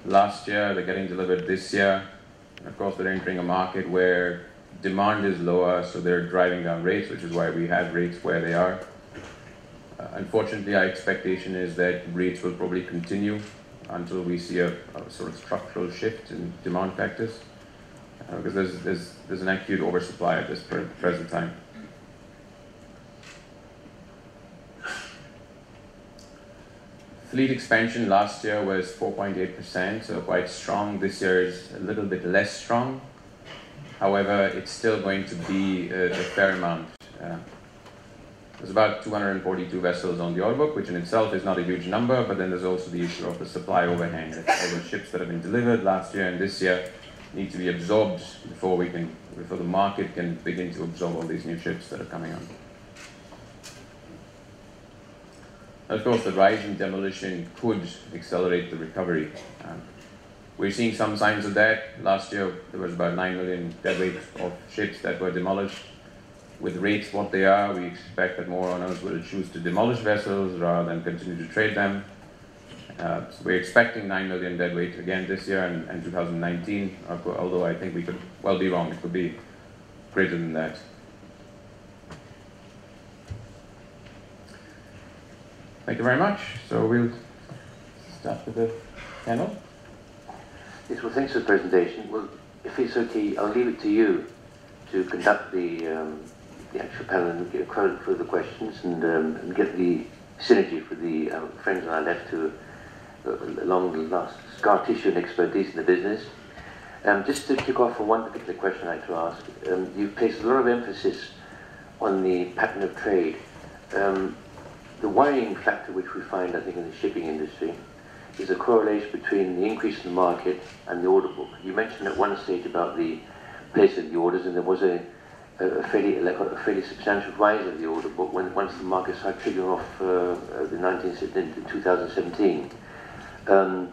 last 0.05 0.47
year, 0.47 0.75
they're 0.75 0.85
getting 0.85 1.07
delivered 1.07 1.47
this 1.47 1.73
year. 1.73 2.03
And 2.59 2.67
of 2.67 2.77
course, 2.77 2.95
they're 2.95 3.11
entering 3.11 3.39
a 3.39 3.43
market 3.43 3.89
where 3.89 4.45
demand 4.83 5.25
is 5.25 5.39
lower, 5.39 5.83
so 5.83 5.99
they're 5.99 6.27
driving 6.27 6.63
down 6.63 6.83
rates, 6.83 7.09
which 7.09 7.23
is 7.23 7.31
why 7.31 7.49
we 7.49 7.67
have 7.69 7.95
rates 7.95 8.23
where 8.23 8.39
they 8.39 8.53
are. 8.53 8.79
Uh, 9.99 10.07
unfortunately, 10.13 10.75
our 10.75 10.85
expectation 10.85 11.55
is 11.55 11.75
that 11.77 12.03
rates 12.13 12.43
will 12.43 12.53
probably 12.53 12.83
continue 12.83 13.41
until 13.91 14.21
we 14.23 14.37
see 14.37 14.59
a, 14.59 14.69
a 14.95 15.09
sort 15.09 15.29
of 15.29 15.37
structural 15.37 15.89
shift 15.91 16.31
in 16.31 16.51
demand 16.63 16.93
factors, 16.93 17.39
uh, 18.29 18.37
because 18.37 18.53
there's, 18.53 18.79
there's, 18.79 19.13
there's 19.27 19.41
an 19.41 19.49
acute 19.49 19.81
oversupply 19.81 20.37
at 20.37 20.47
this 20.47 20.63
present 20.99 21.29
time. 21.29 21.53
Fleet 27.29 27.49
expansion 27.49 28.09
last 28.09 28.43
year 28.43 28.61
was 28.61 28.91
4.8%, 28.91 30.03
so 30.03 30.19
quite 30.19 30.49
strong. 30.49 30.99
This 30.99 31.21
year 31.21 31.41
is 31.41 31.71
a 31.73 31.79
little 31.79 32.03
bit 32.03 32.25
less 32.25 32.51
strong. 32.51 32.99
However, 33.99 34.47
it's 34.47 34.71
still 34.71 35.01
going 35.01 35.25
to 35.27 35.35
be 35.35 35.89
a, 35.91 36.11
a 36.11 36.23
fair 36.35 36.51
amount. 36.51 36.89
Uh, 37.21 37.37
there's 38.61 38.69
about 38.69 39.03
242 39.03 39.81
vessels 39.81 40.19
on 40.19 40.35
the 40.35 40.43
order 40.43 40.55
book, 40.55 40.75
which 40.75 40.87
in 40.87 40.95
itself 40.95 41.33
is 41.33 41.43
not 41.43 41.57
a 41.57 41.63
huge 41.63 41.87
number, 41.87 42.23
but 42.23 42.37
then 42.37 42.51
there's 42.51 42.63
also 42.63 42.91
the 42.91 43.01
issue 43.01 43.25
of 43.25 43.39
the 43.39 43.45
supply 43.45 43.87
overhang. 43.87 44.35
All 44.35 44.43
the 44.43 44.83
ships 44.87 45.09
that 45.11 45.19
have 45.19 45.29
been 45.29 45.41
delivered 45.41 45.83
last 45.83 46.13
year 46.13 46.27
and 46.27 46.39
this 46.39 46.61
year 46.61 46.91
need 47.33 47.49
to 47.49 47.57
be 47.57 47.69
absorbed 47.69 48.19
before 48.47 48.77
we 48.77 48.87
can, 48.87 49.15
before 49.35 49.57
the 49.57 49.63
market 49.63 50.13
can 50.13 50.35
begin 50.43 50.71
to 50.75 50.83
absorb 50.83 51.15
all 51.15 51.23
these 51.23 51.43
new 51.43 51.57
ships 51.57 51.87
that 51.87 52.01
are 52.01 52.05
coming 52.05 52.31
on. 52.33 52.47
Of 55.89 56.03
course, 56.03 56.23
the 56.23 56.31
rise 56.31 56.63
in 56.63 56.77
demolition 56.77 57.49
could 57.55 57.81
accelerate 58.13 58.69
the 58.69 58.77
recovery. 58.77 59.31
Um, 59.63 59.81
we're 60.59 60.69
seeing 60.69 60.93
some 60.93 61.17
signs 61.17 61.45
of 61.45 61.55
that. 61.55 62.03
Last 62.03 62.31
year, 62.31 62.53
there 62.71 62.79
was 62.79 62.93
about 62.93 63.15
9 63.15 63.37
million 63.37 63.75
deadweight 63.81 64.17
of 64.39 64.53
ships 64.71 65.01
that 65.01 65.19
were 65.19 65.31
demolished. 65.31 65.81
With 66.61 66.77
rates 66.77 67.11
what 67.11 67.31
they 67.31 67.45
are, 67.45 67.73
we 67.73 67.85
expect 67.85 68.37
that 68.37 68.47
more 68.47 68.67
owners 68.69 69.01
will 69.01 69.21
choose 69.23 69.49
to 69.49 69.59
demolish 69.59 69.99
vessels 69.99 70.59
rather 70.59 70.89
than 70.89 71.03
continue 71.03 71.35
to 71.45 71.51
trade 71.51 71.75
them. 71.75 72.05
Uh, 72.99 73.29
so 73.31 73.43
we're 73.43 73.55
expecting 73.55 74.07
9 74.07 74.29
million 74.29 74.57
deadweight 74.57 74.99
again 74.99 75.27
this 75.27 75.47
year 75.47 75.65
and, 75.65 75.89
and 75.89 76.03
2019, 76.03 76.97
although 77.25 77.65
I 77.65 77.73
think 77.73 77.95
we 77.95 78.03
could 78.03 78.19
well 78.43 78.59
be 78.59 78.69
wrong. 78.69 78.91
It 78.91 79.01
could 79.01 79.11
be 79.11 79.35
greater 80.13 80.37
than 80.37 80.53
that. 80.53 80.77
Thank 85.85 85.97
you 85.97 86.03
very 86.03 86.19
much. 86.19 86.39
So 86.69 86.85
we'll 86.85 87.11
start 88.19 88.45
with 88.45 88.55
the 88.55 88.71
panel. 89.25 89.57
Yes, 90.89 91.01
well, 91.01 91.11
thanks 91.11 91.33
for 91.33 91.39
the 91.39 91.45
presentation. 91.45 92.11
Well, 92.11 92.29
if 92.63 92.77
it's 92.77 92.95
okay, 92.95 93.35
I'll 93.35 93.47
leave 93.47 93.67
it 93.67 93.81
to 93.81 93.89
you 93.89 94.27
to 94.91 95.03
conduct 95.05 95.51
the, 95.51 95.87
um, 95.87 96.19
the 96.73 96.83
actual 96.83 97.05
panel 97.05 97.29
and 97.31 97.51
get 97.51 97.67
credit 97.67 98.01
for 98.01 98.13
the 98.13 98.23
questions 98.23 98.83
and, 98.83 99.03
um, 99.03 99.35
and 99.37 99.55
get 99.55 99.77
the 99.77 100.05
synergy 100.39 100.83
for 100.83 100.95
the 100.95 101.31
um, 101.31 101.49
friends 101.63 101.85
on 101.87 101.93
our 101.93 102.01
left 102.01 102.27
who 102.29 102.51
uh, 103.25 103.35
along 103.63 103.91
the 103.91 103.99
last 104.15 104.35
scar 104.57 104.85
tissue 104.85 105.09
and 105.09 105.17
expertise 105.17 105.69
in 105.69 105.75
the 105.75 105.83
business. 105.83 106.25
Um, 107.03 107.25
just 107.25 107.47
to 107.47 107.55
kick 107.55 107.79
off 107.79 107.99
on 107.99 108.07
one 108.07 108.23
particular 108.31 108.53
question 108.53 108.87
I'd 108.87 108.97
like 108.97 109.07
to 109.07 109.15
ask, 109.15 109.43
um, 109.71 109.91
you've 109.97 110.15
placed 110.15 110.41
a 110.41 110.47
lot 110.47 110.57
of 110.57 110.67
emphasis 110.67 111.31
on 111.99 112.23
the 112.23 112.45
pattern 112.53 112.83
of 112.83 112.95
trade. 112.95 113.37
Um, 113.95 114.35
the 115.01 115.09
worrying 115.09 115.55
factor 115.55 115.91
which 115.91 116.13
we 116.13 116.21
find, 116.21 116.55
I 116.55 116.61
think, 116.61 116.77
in 116.77 116.89
the 116.89 116.95
shipping 116.97 117.25
industry 117.25 117.73
is 118.39 118.49
a 118.49 118.55
correlation 118.55 119.11
between 119.11 119.59
the 119.59 119.65
increase 119.65 119.97
in 119.97 120.11
the 120.11 120.15
market 120.15 120.61
and 120.87 121.03
the 121.03 121.07
order 121.07 121.27
book. 121.27 121.49
You 121.63 121.73
mentioned 121.73 122.07
at 122.07 122.17
one 122.17 122.37
stage 122.43 122.65
about 122.65 122.97
the 122.97 123.19
place 123.73 123.97
of 123.97 124.09
the 124.11 124.17
orders, 124.17 124.45
and 124.45 124.55
there 124.55 124.61
was 124.61 124.83
a, 124.83 125.01
a 125.61 125.87
fairly, 125.89 126.17
a 126.17 126.61
fairly 126.65 126.83
substantial 126.83 127.31
rise 127.33 127.65
of 127.67 127.79
the 127.79 127.85
order 127.85 128.09
book 128.09 128.33
when 128.33 128.53
once 128.53 128.73
the 128.77 128.83
market 128.83 129.15
started 129.17 129.41
triggering 129.41 129.77
off 129.77 130.01
uh, 130.01 130.05
uh 130.05 130.67
the 130.67 130.77
19, 130.77 131.65
2017. 131.69 132.71
Um, 133.47 133.91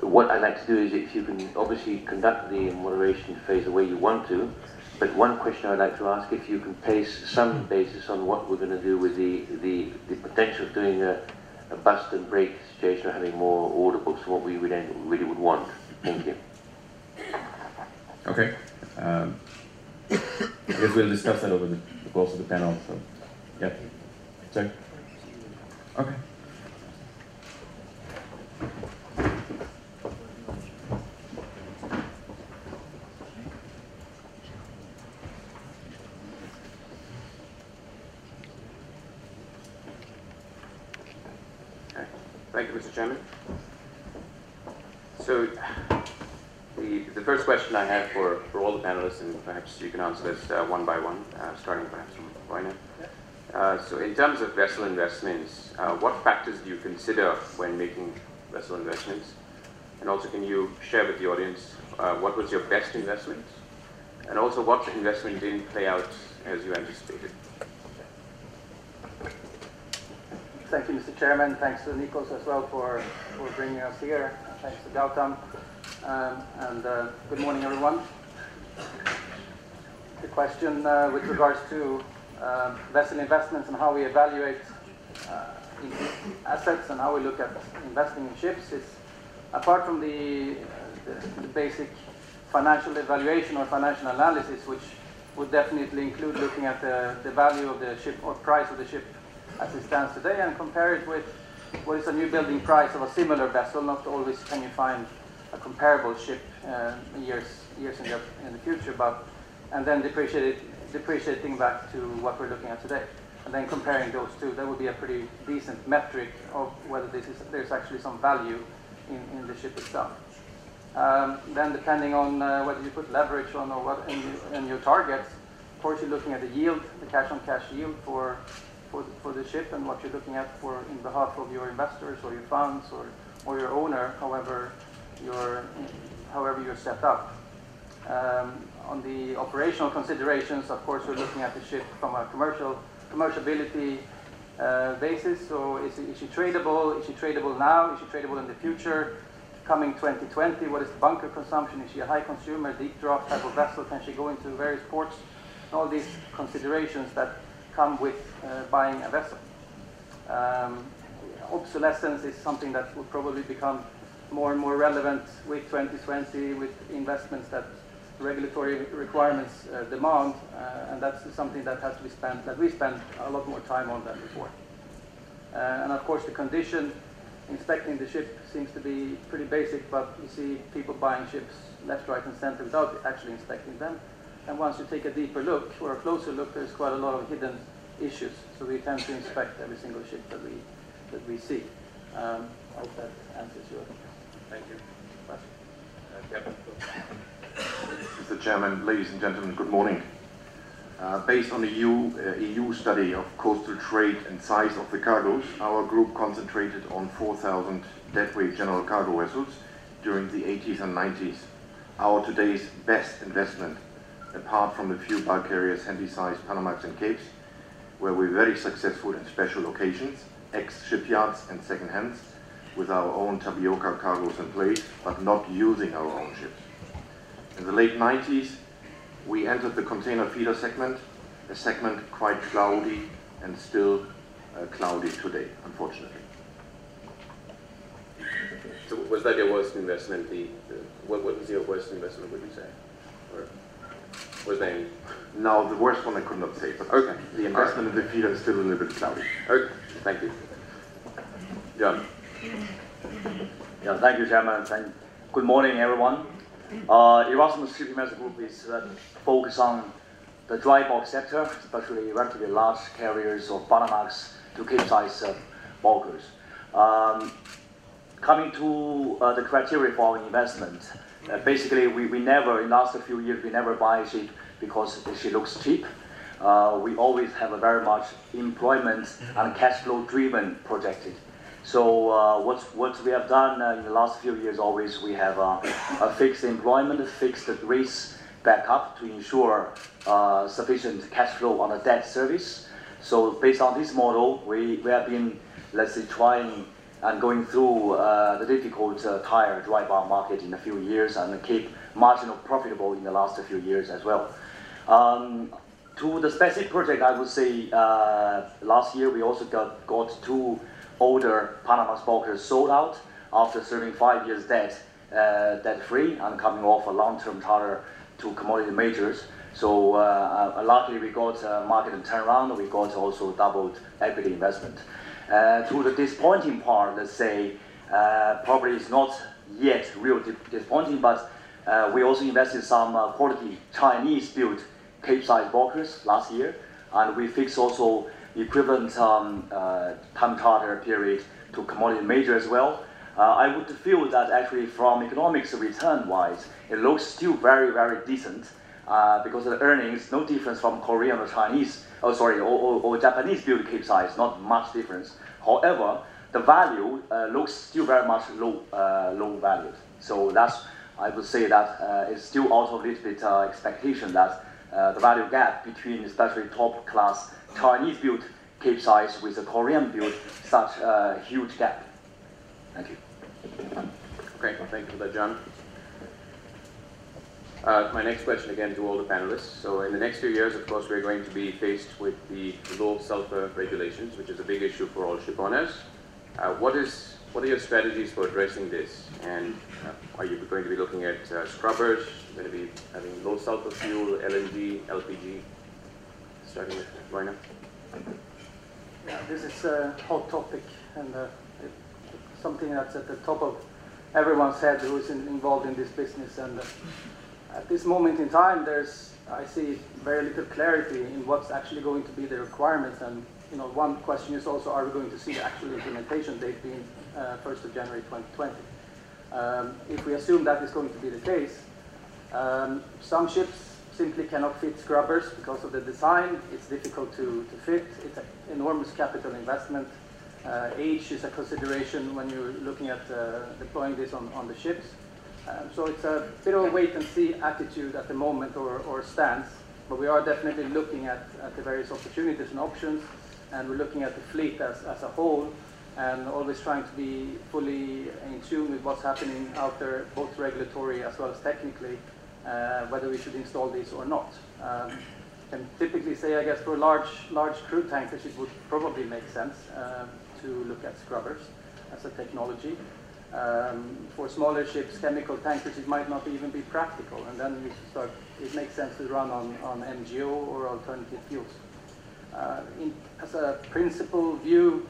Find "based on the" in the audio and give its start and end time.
201.26-201.68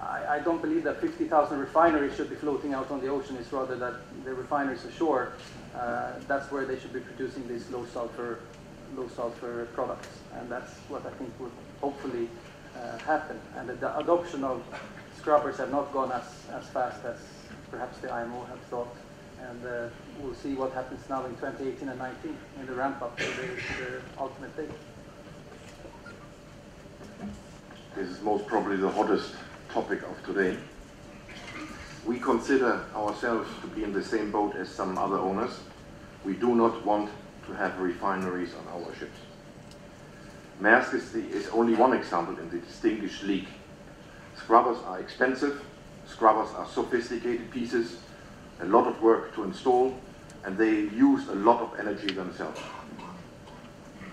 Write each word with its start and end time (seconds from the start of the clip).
I, 0.00 0.36
I 0.36 0.38
don't 0.40 0.60
believe 0.60 0.84
that 0.84 1.00
50,000 1.00 1.58
refineries 1.58 2.16
should 2.16 2.28
be 2.28 2.36
floating 2.36 2.74
out 2.74 2.90
on 2.90 3.00
the 3.00 3.08
ocean. 3.08 3.36
It's 3.36 3.52
rather 3.52 3.76
that 3.76 3.94
the 4.24 4.34
refineries 4.34 4.84
ashore, 4.84 5.32
uh, 5.74 6.12
that's 6.28 6.50
where 6.50 6.64
they 6.66 6.78
should 6.78 6.92
be 6.92 7.00
producing 7.00 7.48
these 7.48 7.68
low 7.70 7.86
sulfur, 7.86 8.40
low 8.96 9.08
sulfur 9.08 9.68
products, 9.74 10.08
and 10.34 10.50
that's 10.50 10.72
what 10.88 11.06
I 11.06 11.10
think 11.10 11.32
would 11.40 11.52
hopefully 11.80 12.28
uh, 12.76 12.98
happen. 12.98 13.38
And 13.56 13.68
the 13.68 13.98
adoption 13.98 14.44
of 14.44 14.62
scrubbers 15.18 15.56
have 15.56 15.70
not 15.70 15.92
gone 15.92 16.12
as, 16.12 16.24
as 16.52 16.66
fast 16.68 17.04
as 17.04 17.18
perhaps 17.70 17.98
the 17.98 18.12
IMO 18.12 18.44
have 18.44 18.60
thought. 18.70 18.94
And 19.40 19.66
uh, 19.66 19.88
we'll 20.20 20.34
see 20.34 20.54
what 20.54 20.72
happens 20.72 21.00
now 21.08 21.24
in 21.26 21.34
2018 21.36 21.88
and 21.88 21.98
19 21.98 22.36
in 22.60 22.66
the 22.66 22.72
ramp 22.72 23.02
up 23.02 23.16
to 23.18 23.24
the, 23.24 23.32
the 23.32 24.00
ultimate 24.18 24.56
date. 24.56 24.70
This 27.94 28.08
is 28.08 28.22
most 28.22 28.46
probably 28.46 28.76
the 28.76 28.90
hottest 28.90 29.34
topic 29.72 30.02
of 30.02 30.24
today. 30.24 30.58
We 32.04 32.18
consider 32.18 32.84
ourselves 32.94 33.48
to 33.62 33.66
be 33.68 33.84
in 33.84 33.92
the 33.92 34.02
same 34.02 34.30
boat 34.30 34.54
as 34.56 34.68
some 34.68 34.96
other 34.96 35.18
owners. 35.18 35.58
We 36.24 36.34
do 36.34 36.54
not 36.54 36.84
want 36.84 37.10
to 37.46 37.52
have 37.54 37.78
refineries 37.80 38.52
on 38.54 38.82
our 38.82 38.94
ships. 38.94 39.18
Maersk 40.60 40.94
is, 40.94 41.12
the, 41.12 41.20
is 41.28 41.48
only 41.48 41.74
one 41.74 41.92
example 41.92 42.38
in 42.38 42.48
the 42.50 42.58
distinguished 42.58 43.22
league. 43.24 43.48
Scrubbers 44.36 44.78
are 44.86 45.00
expensive, 45.00 45.62
Scrubbers 46.06 46.54
are 46.54 46.66
sophisticated 46.68 47.50
pieces, 47.50 47.96
a 48.60 48.64
lot 48.64 48.86
of 48.86 49.00
work 49.02 49.34
to 49.34 49.44
install, 49.44 49.94
and 50.44 50.56
they 50.56 50.70
use 50.96 51.28
a 51.28 51.34
lot 51.34 51.60
of 51.60 51.78
energy 51.78 52.12
themselves. 52.14 52.60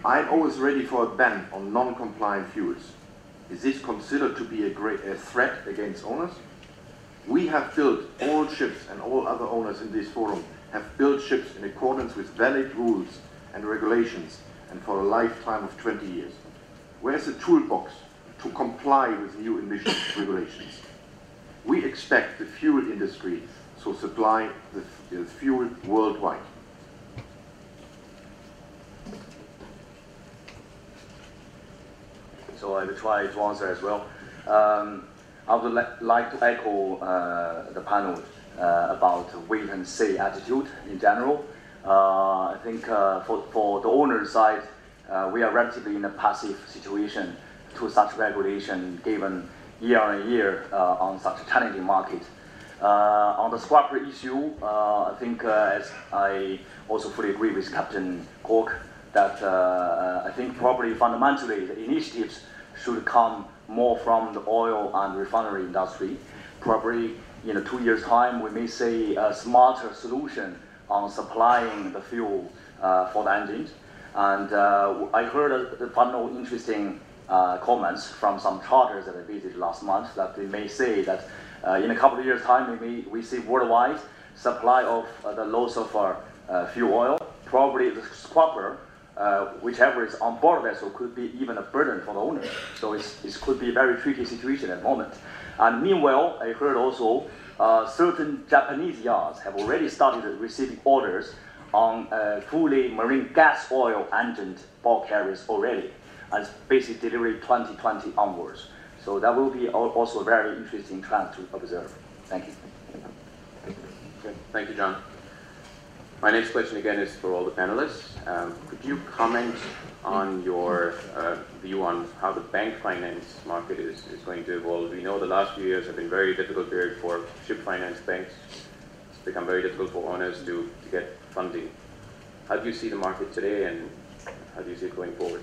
I'm 0.03 0.27
always 0.29 0.57
ready 0.57 0.85
for 0.85 1.03
a 1.03 1.07
ban 1.15 1.47
on 1.53 1.71
non-compliant 1.71 2.51
fuels. 2.51 2.91
Is 3.49 3.61
this 3.61 3.81
considered 3.81 4.35
to 4.37 4.43
be 4.43 4.65
a, 4.65 4.69
great, 4.69 5.01
a 5.05 5.15
threat 5.15 5.67
against 5.67 6.05
owners? 6.05 6.31
We 7.27 7.47
have 7.47 7.75
built, 7.75 8.01
all 8.21 8.47
ships 8.47 8.87
and 8.89 9.01
all 9.01 9.27
other 9.27 9.45
owners 9.45 9.81
in 9.81 9.91
this 9.91 10.09
forum 10.09 10.43
have 10.71 10.97
built 10.97 11.21
ships 11.21 11.55
in 11.55 11.63
accordance 11.63 12.15
with 12.15 12.29
valid 12.31 12.73
rules 12.75 13.19
and 13.53 13.63
regulations 13.63 14.39
and 14.71 14.81
for 14.81 14.99
a 14.99 15.03
lifetime 15.03 15.63
of 15.63 15.77
20 15.77 16.05
years. 16.05 16.33
Where's 17.01 17.25
the 17.25 17.33
toolbox 17.33 17.93
to 18.41 18.49
comply 18.49 19.09
with 19.09 19.37
new 19.37 19.59
emissions 19.59 19.97
regulations? 20.17 20.81
We 21.65 21.85
expect 21.85 22.39
the 22.39 22.45
fuel 22.45 22.91
industry 22.91 23.43
to 23.83 23.95
supply 23.95 24.49
the, 24.73 24.83
the 25.15 25.25
fuel 25.25 25.69
worldwide. 25.85 26.39
So 32.63 32.75
I 32.75 32.85
will 32.85 32.95
try 32.95 33.27
to 33.27 33.41
answer 33.41 33.67
as 33.69 33.81
well. 33.81 34.05
Um, 34.47 35.05
I 35.49 35.55
would 35.55 35.73
li 35.73 35.83
like 35.99 36.31
to 36.31 36.37
echo 36.41 36.95
uh, 36.95 37.73
the 37.73 37.81
panel 37.81 38.15
uh, 38.57 38.95
about 38.97 39.27
wait 39.49 39.67
and 39.69 39.85
see 39.85 40.17
attitude 40.17 40.67
in 40.89 40.97
general. 40.97 41.43
Uh, 41.85 42.55
I 42.55 42.57
think 42.63 42.87
uh, 42.87 43.19
for, 43.25 43.43
for 43.51 43.81
the 43.81 43.89
owner 43.89 44.25
side, 44.25 44.63
uh, 45.09 45.29
we 45.33 45.43
are 45.43 45.51
relatively 45.51 45.97
in 45.97 46.05
a 46.05 46.09
passive 46.11 46.57
situation 46.69 47.35
to 47.75 47.89
such 47.89 48.15
regulation 48.15 49.01
given 49.03 49.49
year 49.81 49.99
on 49.99 50.29
year 50.31 50.63
uh, 50.71 51.05
on 51.07 51.19
such 51.19 51.41
a 51.41 51.45
challenging 51.51 51.83
market. 51.83 52.23
On 53.43 53.51
the 53.51 53.59
scrubber 53.59 53.97
issue, 53.97 54.53
I 54.63 55.15
think 55.19 55.43
as 55.43 55.91
I 56.13 56.59
also 56.87 57.09
fully 57.09 57.31
agree 57.31 57.51
with 57.51 57.69
Captain 57.73 58.25
Cork 58.41 58.71
that 59.11 59.43
I 59.43 60.31
think 60.37 60.57
probably 60.57 60.93
fundamentally 60.93 61.65
the 61.65 61.77
initiatives 61.83 62.39
should 62.83 63.05
come 63.05 63.45
more 63.67 63.97
from 63.99 64.33
the 64.33 64.43
oil 64.47 64.91
and 64.93 65.17
refinery 65.17 65.63
industry. 65.63 66.17
Probably 66.59 67.11
in 67.47 67.57
a 67.57 67.61
two 67.61 67.81
years 67.83 68.03
time, 68.03 68.41
we 68.41 68.49
may 68.49 68.67
see 68.67 69.15
a 69.15 69.33
smarter 69.33 69.93
solution 69.93 70.59
on 70.89 71.09
supplying 71.09 71.91
the 71.91 72.01
fuel 72.01 72.51
uh, 72.81 73.09
for 73.11 73.23
the 73.23 73.33
engines. 73.33 73.71
And 74.15 74.51
uh, 74.53 75.07
I 75.13 75.23
heard 75.23 75.51
a, 75.51 75.83
a 75.83 75.89
final 75.89 76.29
interesting 76.35 76.99
uh, 77.29 77.57
comments 77.57 78.09
from 78.09 78.39
some 78.39 78.61
charters 78.61 79.05
that 79.05 79.15
I 79.15 79.21
visited 79.21 79.57
last 79.57 79.81
month 79.81 80.13
that 80.15 80.35
they 80.35 80.45
may 80.45 80.67
say 80.67 81.01
that 81.03 81.27
uh, 81.65 81.73
in 81.83 81.91
a 81.91 81.95
couple 81.95 82.19
of 82.19 82.25
years' 82.25 82.43
time, 82.43 82.79
we, 82.79 82.87
may, 82.87 83.01
we 83.09 83.23
see 83.23 83.39
worldwide 83.39 83.99
supply 84.35 84.83
of 84.83 85.05
uh, 85.23 85.33
the 85.33 85.45
low 85.45 85.67
sulfur 85.67 86.17
uh, 86.49 86.67
fuel 86.67 86.93
oil. 86.93 87.27
Probably 87.45 87.89
the 87.89 88.03
scrubber, 88.13 88.79
uh, 89.17 89.45
whichever 89.61 90.05
is 90.05 90.15
on 90.15 90.39
board 90.39 90.63
vessel, 90.63 90.89
could 90.91 91.15
be 91.15 91.31
even 91.39 91.57
a 91.57 91.61
burden 91.61 92.01
for 92.01 92.13
the 92.13 92.19
owner. 92.19 92.43
So 92.79 92.93
it 92.93 93.37
could 93.41 93.59
be 93.59 93.69
a 93.69 93.73
very 93.73 93.99
tricky 93.99 94.25
situation 94.25 94.69
at 94.69 94.79
the 94.79 94.83
moment. 94.83 95.13
And 95.59 95.83
meanwhile, 95.83 96.39
I 96.41 96.53
heard 96.53 96.77
also 96.77 97.27
uh, 97.59 97.87
certain 97.87 98.43
Japanese 98.49 98.99
yards 99.01 99.39
have 99.41 99.55
already 99.55 99.87
started 99.89 100.25
receiving 100.39 100.79
orders 100.83 101.35
on 101.73 102.07
fully 102.49 102.87
marine 102.89 103.31
gas 103.33 103.71
oil 103.71 104.07
engined 104.13 104.59
bulk 104.83 105.07
carriers 105.07 105.45
already 105.49 105.89
and 106.31 106.47
basic 106.67 107.01
delivery 107.01 107.35
2020 107.35 108.13
onwards. 108.17 108.67
So 109.03 109.19
that 109.19 109.35
will 109.35 109.49
be 109.49 109.67
also 109.69 110.21
a 110.21 110.23
very 110.23 110.57
interesting 110.57 111.01
trend 111.01 111.33
to 111.33 111.47
observe. 111.55 111.93
Thank 112.25 112.47
you. 112.47 112.53
Okay. 114.19 114.35
Thank 114.51 114.69
you, 114.69 114.75
John. 114.75 115.12
My 116.23 116.31
next 116.31 116.51
question 116.51 116.77
again 116.77 116.99
is 116.99 117.13
for 117.17 117.33
all 117.33 117.43
the 117.43 117.51
panelists. 117.51 118.15
Um, 118.25 118.55
could 118.69 118.79
you 118.85 118.95
comment 119.11 119.57
on 120.05 120.41
your 120.41 120.93
uh, 121.17 121.35
view 121.61 121.83
on 121.83 122.07
how 122.21 122.31
the 122.31 122.39
bank 122.39 122.77
finance 122.81 123.25
market 123.45 123.77
is, 123.77 124.07
is 124.07 124.21
going 124.21 124.45
to 124.45 124.55
evolve? 124.55 124.91
We 124.91 125.03
know 125.03 125.19
the 125.19 125.25
last 125.25 125.55
few 125.55 125.65
years 125.65 125.85
have 125.85 125.97
been 125.97 126.09
very 126.09 126.33
difficult 126.33 126.69
period 126.69 127.01
for 127.01 127.25
ship 127.45 127.61
finance 127.65 127.99
banks. 127.99 128.31
It's 129.09 129.19
become 129.25 129.45
very 129.45 129.63
difficult 129.63 129.91
for 129.91 130.13
owners 130.13 130.37
to, 130.45 130.69
to 130.83 130.89
get 130.89 131.19
funding. 131.31 131.69
How 132.47 132.55
do 132.55 132.69
you 132.69 132.73
see 132.73 132.87
the 132.87 132.95
market 132.95 133.33
today 133.33 133.65
and 133.65 133.89
how 134.55 134.61
do 134.61 134.69
you 134.69 134.77
see 134.77 134.85
it 134.85 134.95
going 134.95 135.13
forward? 135.15 135.41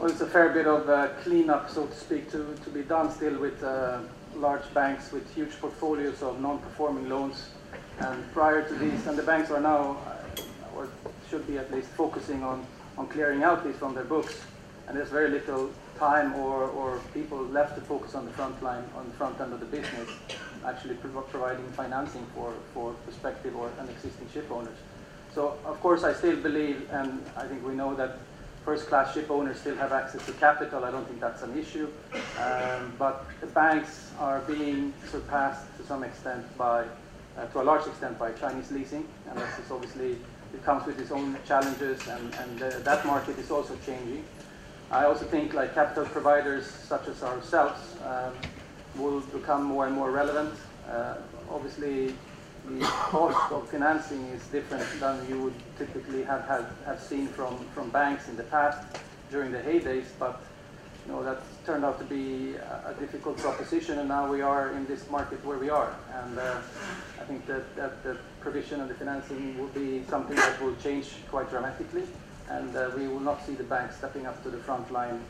Well, 0.00 0.10
it's 0.10 0.20
a 0.20 0.26
fair 0.26 0.48
bit 0.48 0.66
of 0.66 0.88
uh, 0.88 1.10
cleanup, 1.22 1.70
so 1.70 1.86
to 1.86 1.94
speak, 1.94 2.28
to, 2.32 2.56
to 2.64 2.70
be 2.70 2.82
done 2.82 3.08
still 3.12 3.38
with 3.38 3.62
uh, 3.62 4.00
large 4.40 4.72
banks 4.74 5.12
with 5.12 5.32
huge 5.34 5.52
portfolios 5.60 6.22
of 6.22 6.40
non-performing 6.40 7.08
loans. 7.08 7.50
And 8.00 8.32
prior 8.32 8.66
to 8.66 8.74
these, 8.74 9.06
and 9.06 9.16
the 9.18 9.22
banks 9.22 9.50
are 9.50 9.60
now, 9.60 9.98
uh, 10.06 10.76
or 10.76 10.88
should 11.28 11.46
be 11.46 11.58
at 11.58 11.70
least, 11.70 11.88
focusing 11.88 12.42
on, 12.42 12.66
on 12.96 13.06
clearing 13.08 13.42
out 13.42 13.64
these 13.64 13.76
from 13.76 13.94
their 13.94 14.04
books. 14.04 14.40
and 14.90 14.98
there's 14.98 15.10
very 15.10 15.30
little 15.30 15.70
time 16.00 16.34
or, 16.34 16.64
or 16.64 16.98
people 17.14 17.38
left 17.44 17.76
to 17.76 17.80
focus 17.82 18.16
on 18.16 18.24
the 18.24 18.32
front 18.32 18.60
line, 18.60 18.82
on 18.96 19.06
the 19.06 19.14
front 19.14 19.40
end 19.40 19.52
of 19.52 19.60
the 19.60 19.66
business, 19.66 20.08
actually 20.66 20.94
prov- 20.94 21.30
providing 21.30 21.64
financing 21.72 22.26
for, 22.34 22.52
for 22.74 22.92
prospective 23.04 23.54
or 23.54 23.70
and 23.78 23.88
existing 23.88 24.28
ship 24.32 24.50
owners. 24.50 24.76
So 25.32 25.56
of 25.64 25.80
course 25.80 26.02
I 26.02 26.12
still 26.12 26.34
believe, 26.34 26.88
and 26.90 27.24
I 27.36 27.46
think 27.46 27.64
we 27.64 27.74
know 27.74 27.94
that 27.94 28.18
first-class 28.64 29.14
ship 29.14 29.30
owners 29.30 29.58
still 29.58 29.76
have 29.76 29.92
access 29.92 30.24
to 30.26 30.32
capital. 30.32 30.84
I 30.84 30.90
don't 30.90 31.06
think 31.06 31.20
that's 31.20 31.42
an 31.42 31.58
issue. 31.58 31.88
Um, 32.38 32.92
but 32.98 33.26
the 33.40 33.46
banks 33.46 34.10
are 34.18 34.40
being 34.40 34.92
surpassed 35.10 35.64
to 35.78 35.84
some 35.84 36.04
extent 36.04 36.44
by, 36.58 36.84
uh, 37.36 37.46
to 37.46 37.62
a 37.62 37.64
large 37.64 37.86
extent 37.86 38.18
by 38.18 38.32
Chinese 38.32 38.70
leasing, 38.70 39.06
and 39.28 39.38
this 39.38 39.58
is 39.58 39.70
obviously, 39.70 40.12
it 40.52 40.64
comes 40.64 40.86
with 40.86 41.00
its 41.00 41.10
own 41.10 41.36
challenges, 41.46 42.06
and, 42.08 42.34
and 42.34 42.62
uh, 42.62 42.78
that 42.80 43.06
market 43.06 43.38
is 43.38 43.50
also 43.50 43.76
changing. 43.86 44.24
I 44.90 45.04
also 45.04 45.24
think 45.24 45.54
like 45.54 45.74
capital 45.74 46.04
providers 46.04 46.66
such 46.66 47.06
as 47.06 47.22
ourselves 47.22 47.96
um, 48.04 48.34
will 48.96 49.20
become 49.20 49.62
more 49.64 49.86
and 49.86 49.94
more 49.94 50.10
relevant. 50.10 50.52
Uh, 50.88 51.14
obviously, 51.48 52.14
the 52.68 52.84
cost 52.84 53.52
of 53.52 53.68
financing 53.68 54.24
is 54.28 54.46
different 54.48 54.86
than 55.00 55.28
you 55.28 55.40
would 55.42 55.54
typically 55.78 56.22
have, 56.22 56.44
have, 56.46 56.70
have 56.84 57.00
seen 57.00 57.26
from, 57.26 57.58
from 57.74 57.90
banks 57.90 58.28
in 58.28 58.36
the 58.36 58.44
past 58.44 58.86
during 59.30 59.52
the 59.52 59.58
heydays, 59.58 60.06
but 60.18 60.42
you 61.06 61.12
know, 61.12 61.22
that 61.22 61.42
turned 61.64 61.84
out 61.84 61.98
to 61.98 62.04
be 62.04 62.54
a, 62.54 62.90
a 62.90 63.00
difficult 63.00 63.38
proposition, 63.38 63.98
and 63.98 64.08
now 64.08 64.30
we 64.30 64.42
are 64.42 64.72
in 64.72 64.86
this 64.86 65.08
market 65.10 65.44
where 65.44 65.58
we 65.58 65.70
are. 65.70 65.94
And 66.22 66.38
uh, 66.38 66.58
I 67.20 67.24
think 67.24 67.46
that, 67.46 67.74
that 67.76 68.02
the 68.02 68.18
provision 68.40 68.80
of 68.80 68.88
the 68.88 68.94
financing 68.94 69.58
will 69.58 69.68
be 69.68 70.04
something 70.08 70.36
that 70.36 70.62
will 70.62 70.76
change 70.76 71.08
quite 71.30 71.48
dramatically, 71.50 72.04
and 72.50 72.76
uh, 72.76 72.90
we 72.96 73.08
will 73.08 73.20
not 73.20 73.44
see 73.46 73.54
the 73.54 73.64
banks 73.64 73.96
stepping 73.96 74.26
up 74.26 74.42
to 74.42 74.50
the 74.50 74.58
front 74.58 74.90
line 74.92 75.20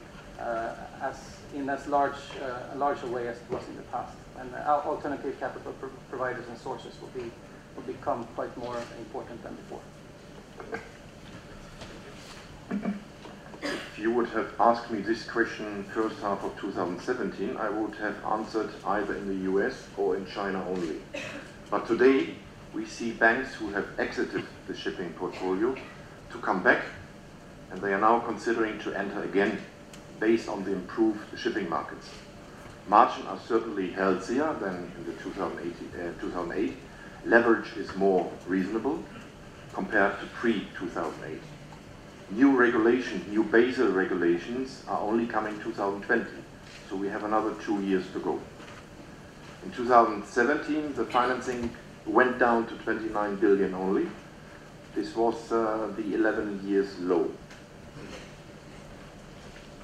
uh, 0.40 0.74
as 1.02 1.16
in 1.54 1.68
as 1.68 1.86
large 1.86 2.14
uh, 2.42 2.74
a 2.74 2.76
larger 2.76 3.06
way 3.06 3.28
as 3.28 3.36
it 3.36 3.50
was 3.50 3.66
in 3.68 3.76
the 3.76 3.82
past. 3.82 4.16
And 4.40 4.54
uh, 4.54 4.80
alternative 4.86 5.38
capital 5.38 5.72
pro 5.78 5.90
providers 6.08 6.46
and 6.48 6.56
sources 6.56 6.94
will 7.00 7.08
be 7.08 7.30
will 7.76 7.82
become 7.82 8.24
quite 8.34 8.56
more 8.56 8.76
important 8.98 9.42
than 9.42 9.54
before. 9.54 9.80
If 13.62 13.98
you 13.98 14.10
would 14.12 14.28
have 14.30 14.54
asked 14.58 14.90
me 14.90 15.02
this 15.02 15.28
question 15.28 15.84
first 15.92 16.18
half 16.20 16.42
of 16.42 16.58
2017, 16.58 17.58
I 17.58 17.68
would 17.68 17.94
have 17.96 18.16
answered 18.24 18.70
either 18.86 19.14
in 19.14 19.28
the 19.28 19.50
US 19.52 19.86
or 19.98 20.16
in 20.16 20.24
China 20.24 20.64
only. 20.68 20.96
But 21.70 21.86
today, 21.86 22.34
we 22.72 22.86
see 22.86 23.12
banks 23.12 23.54
who 23.54 23.68
have 23.70 23.86
exited 23.98 24.44
the 24.66 24.74
shipping 24.74 25.12
portfolio 25.12 25.76
to 26.32 26.38
come 26.38 26.62
back, 26.62 26.82
and 27.70 27.82
they 27.82 27.92
are 27.92 28.00
now 28.00 28.20
considering 28.20 28.78
to 28.80 28.94
enter 28.94 29.22
again 29.22 29.58
based 30.18 30.48
on 30.48 30.64
the 30.64 30.72
improved 30.72 31.20
shipping 31.38 31.68
markets. 31.68 32.08
Margins 32.90 33.26
are 33.28 33.38
certainly 33.46 33.92
healthier 33.92 34.52
than 34.54 34.90
in 34.96 35.06
the 35.06 35.12
2008, 35.22 35.72
uh, 35.94 36.20
2008. 36.20 36.76
Leverage 37.24 37.76
is 37.76 37.94
more 37.94 38.28
reasonable 38.48 38.98
compared 39.72 40.18
to 40.18 40.26
pre-2008. 40.26 41.38
New 42.30 42.50
regulation, 42.50 43.24
new 43.30 43.44
Basel 43.44 43.92
regulations 43.92 44.82
are 44.88 44.98
only 45.02 45.24
coming 45.24 45.56
2020, 45.60 46.24
so 46.88 46.96
we 46.96 47.06
have 47.06 47.22
another 47.22 47.54
two 47.64 47.80
years 47.80 48.04
to 48.12 48.18
go. 48.18 48.40
In 49.64 49.70
2017, 49.70 50.94
the 50.94 51.04
financing 51.04 51.70
went 52.06 52.40
down 52.40 52.66
to 52.66 52.74
29 52.74 53.36
billion 53.36 53.72
only. 53.72 54.08
This 54.96 55.14
was 55.14 55.52
uh, 55.52 55.92
the 55.96 56.12
11 56.12 56.68
years 56.68 56.98
low. 56.98 57.30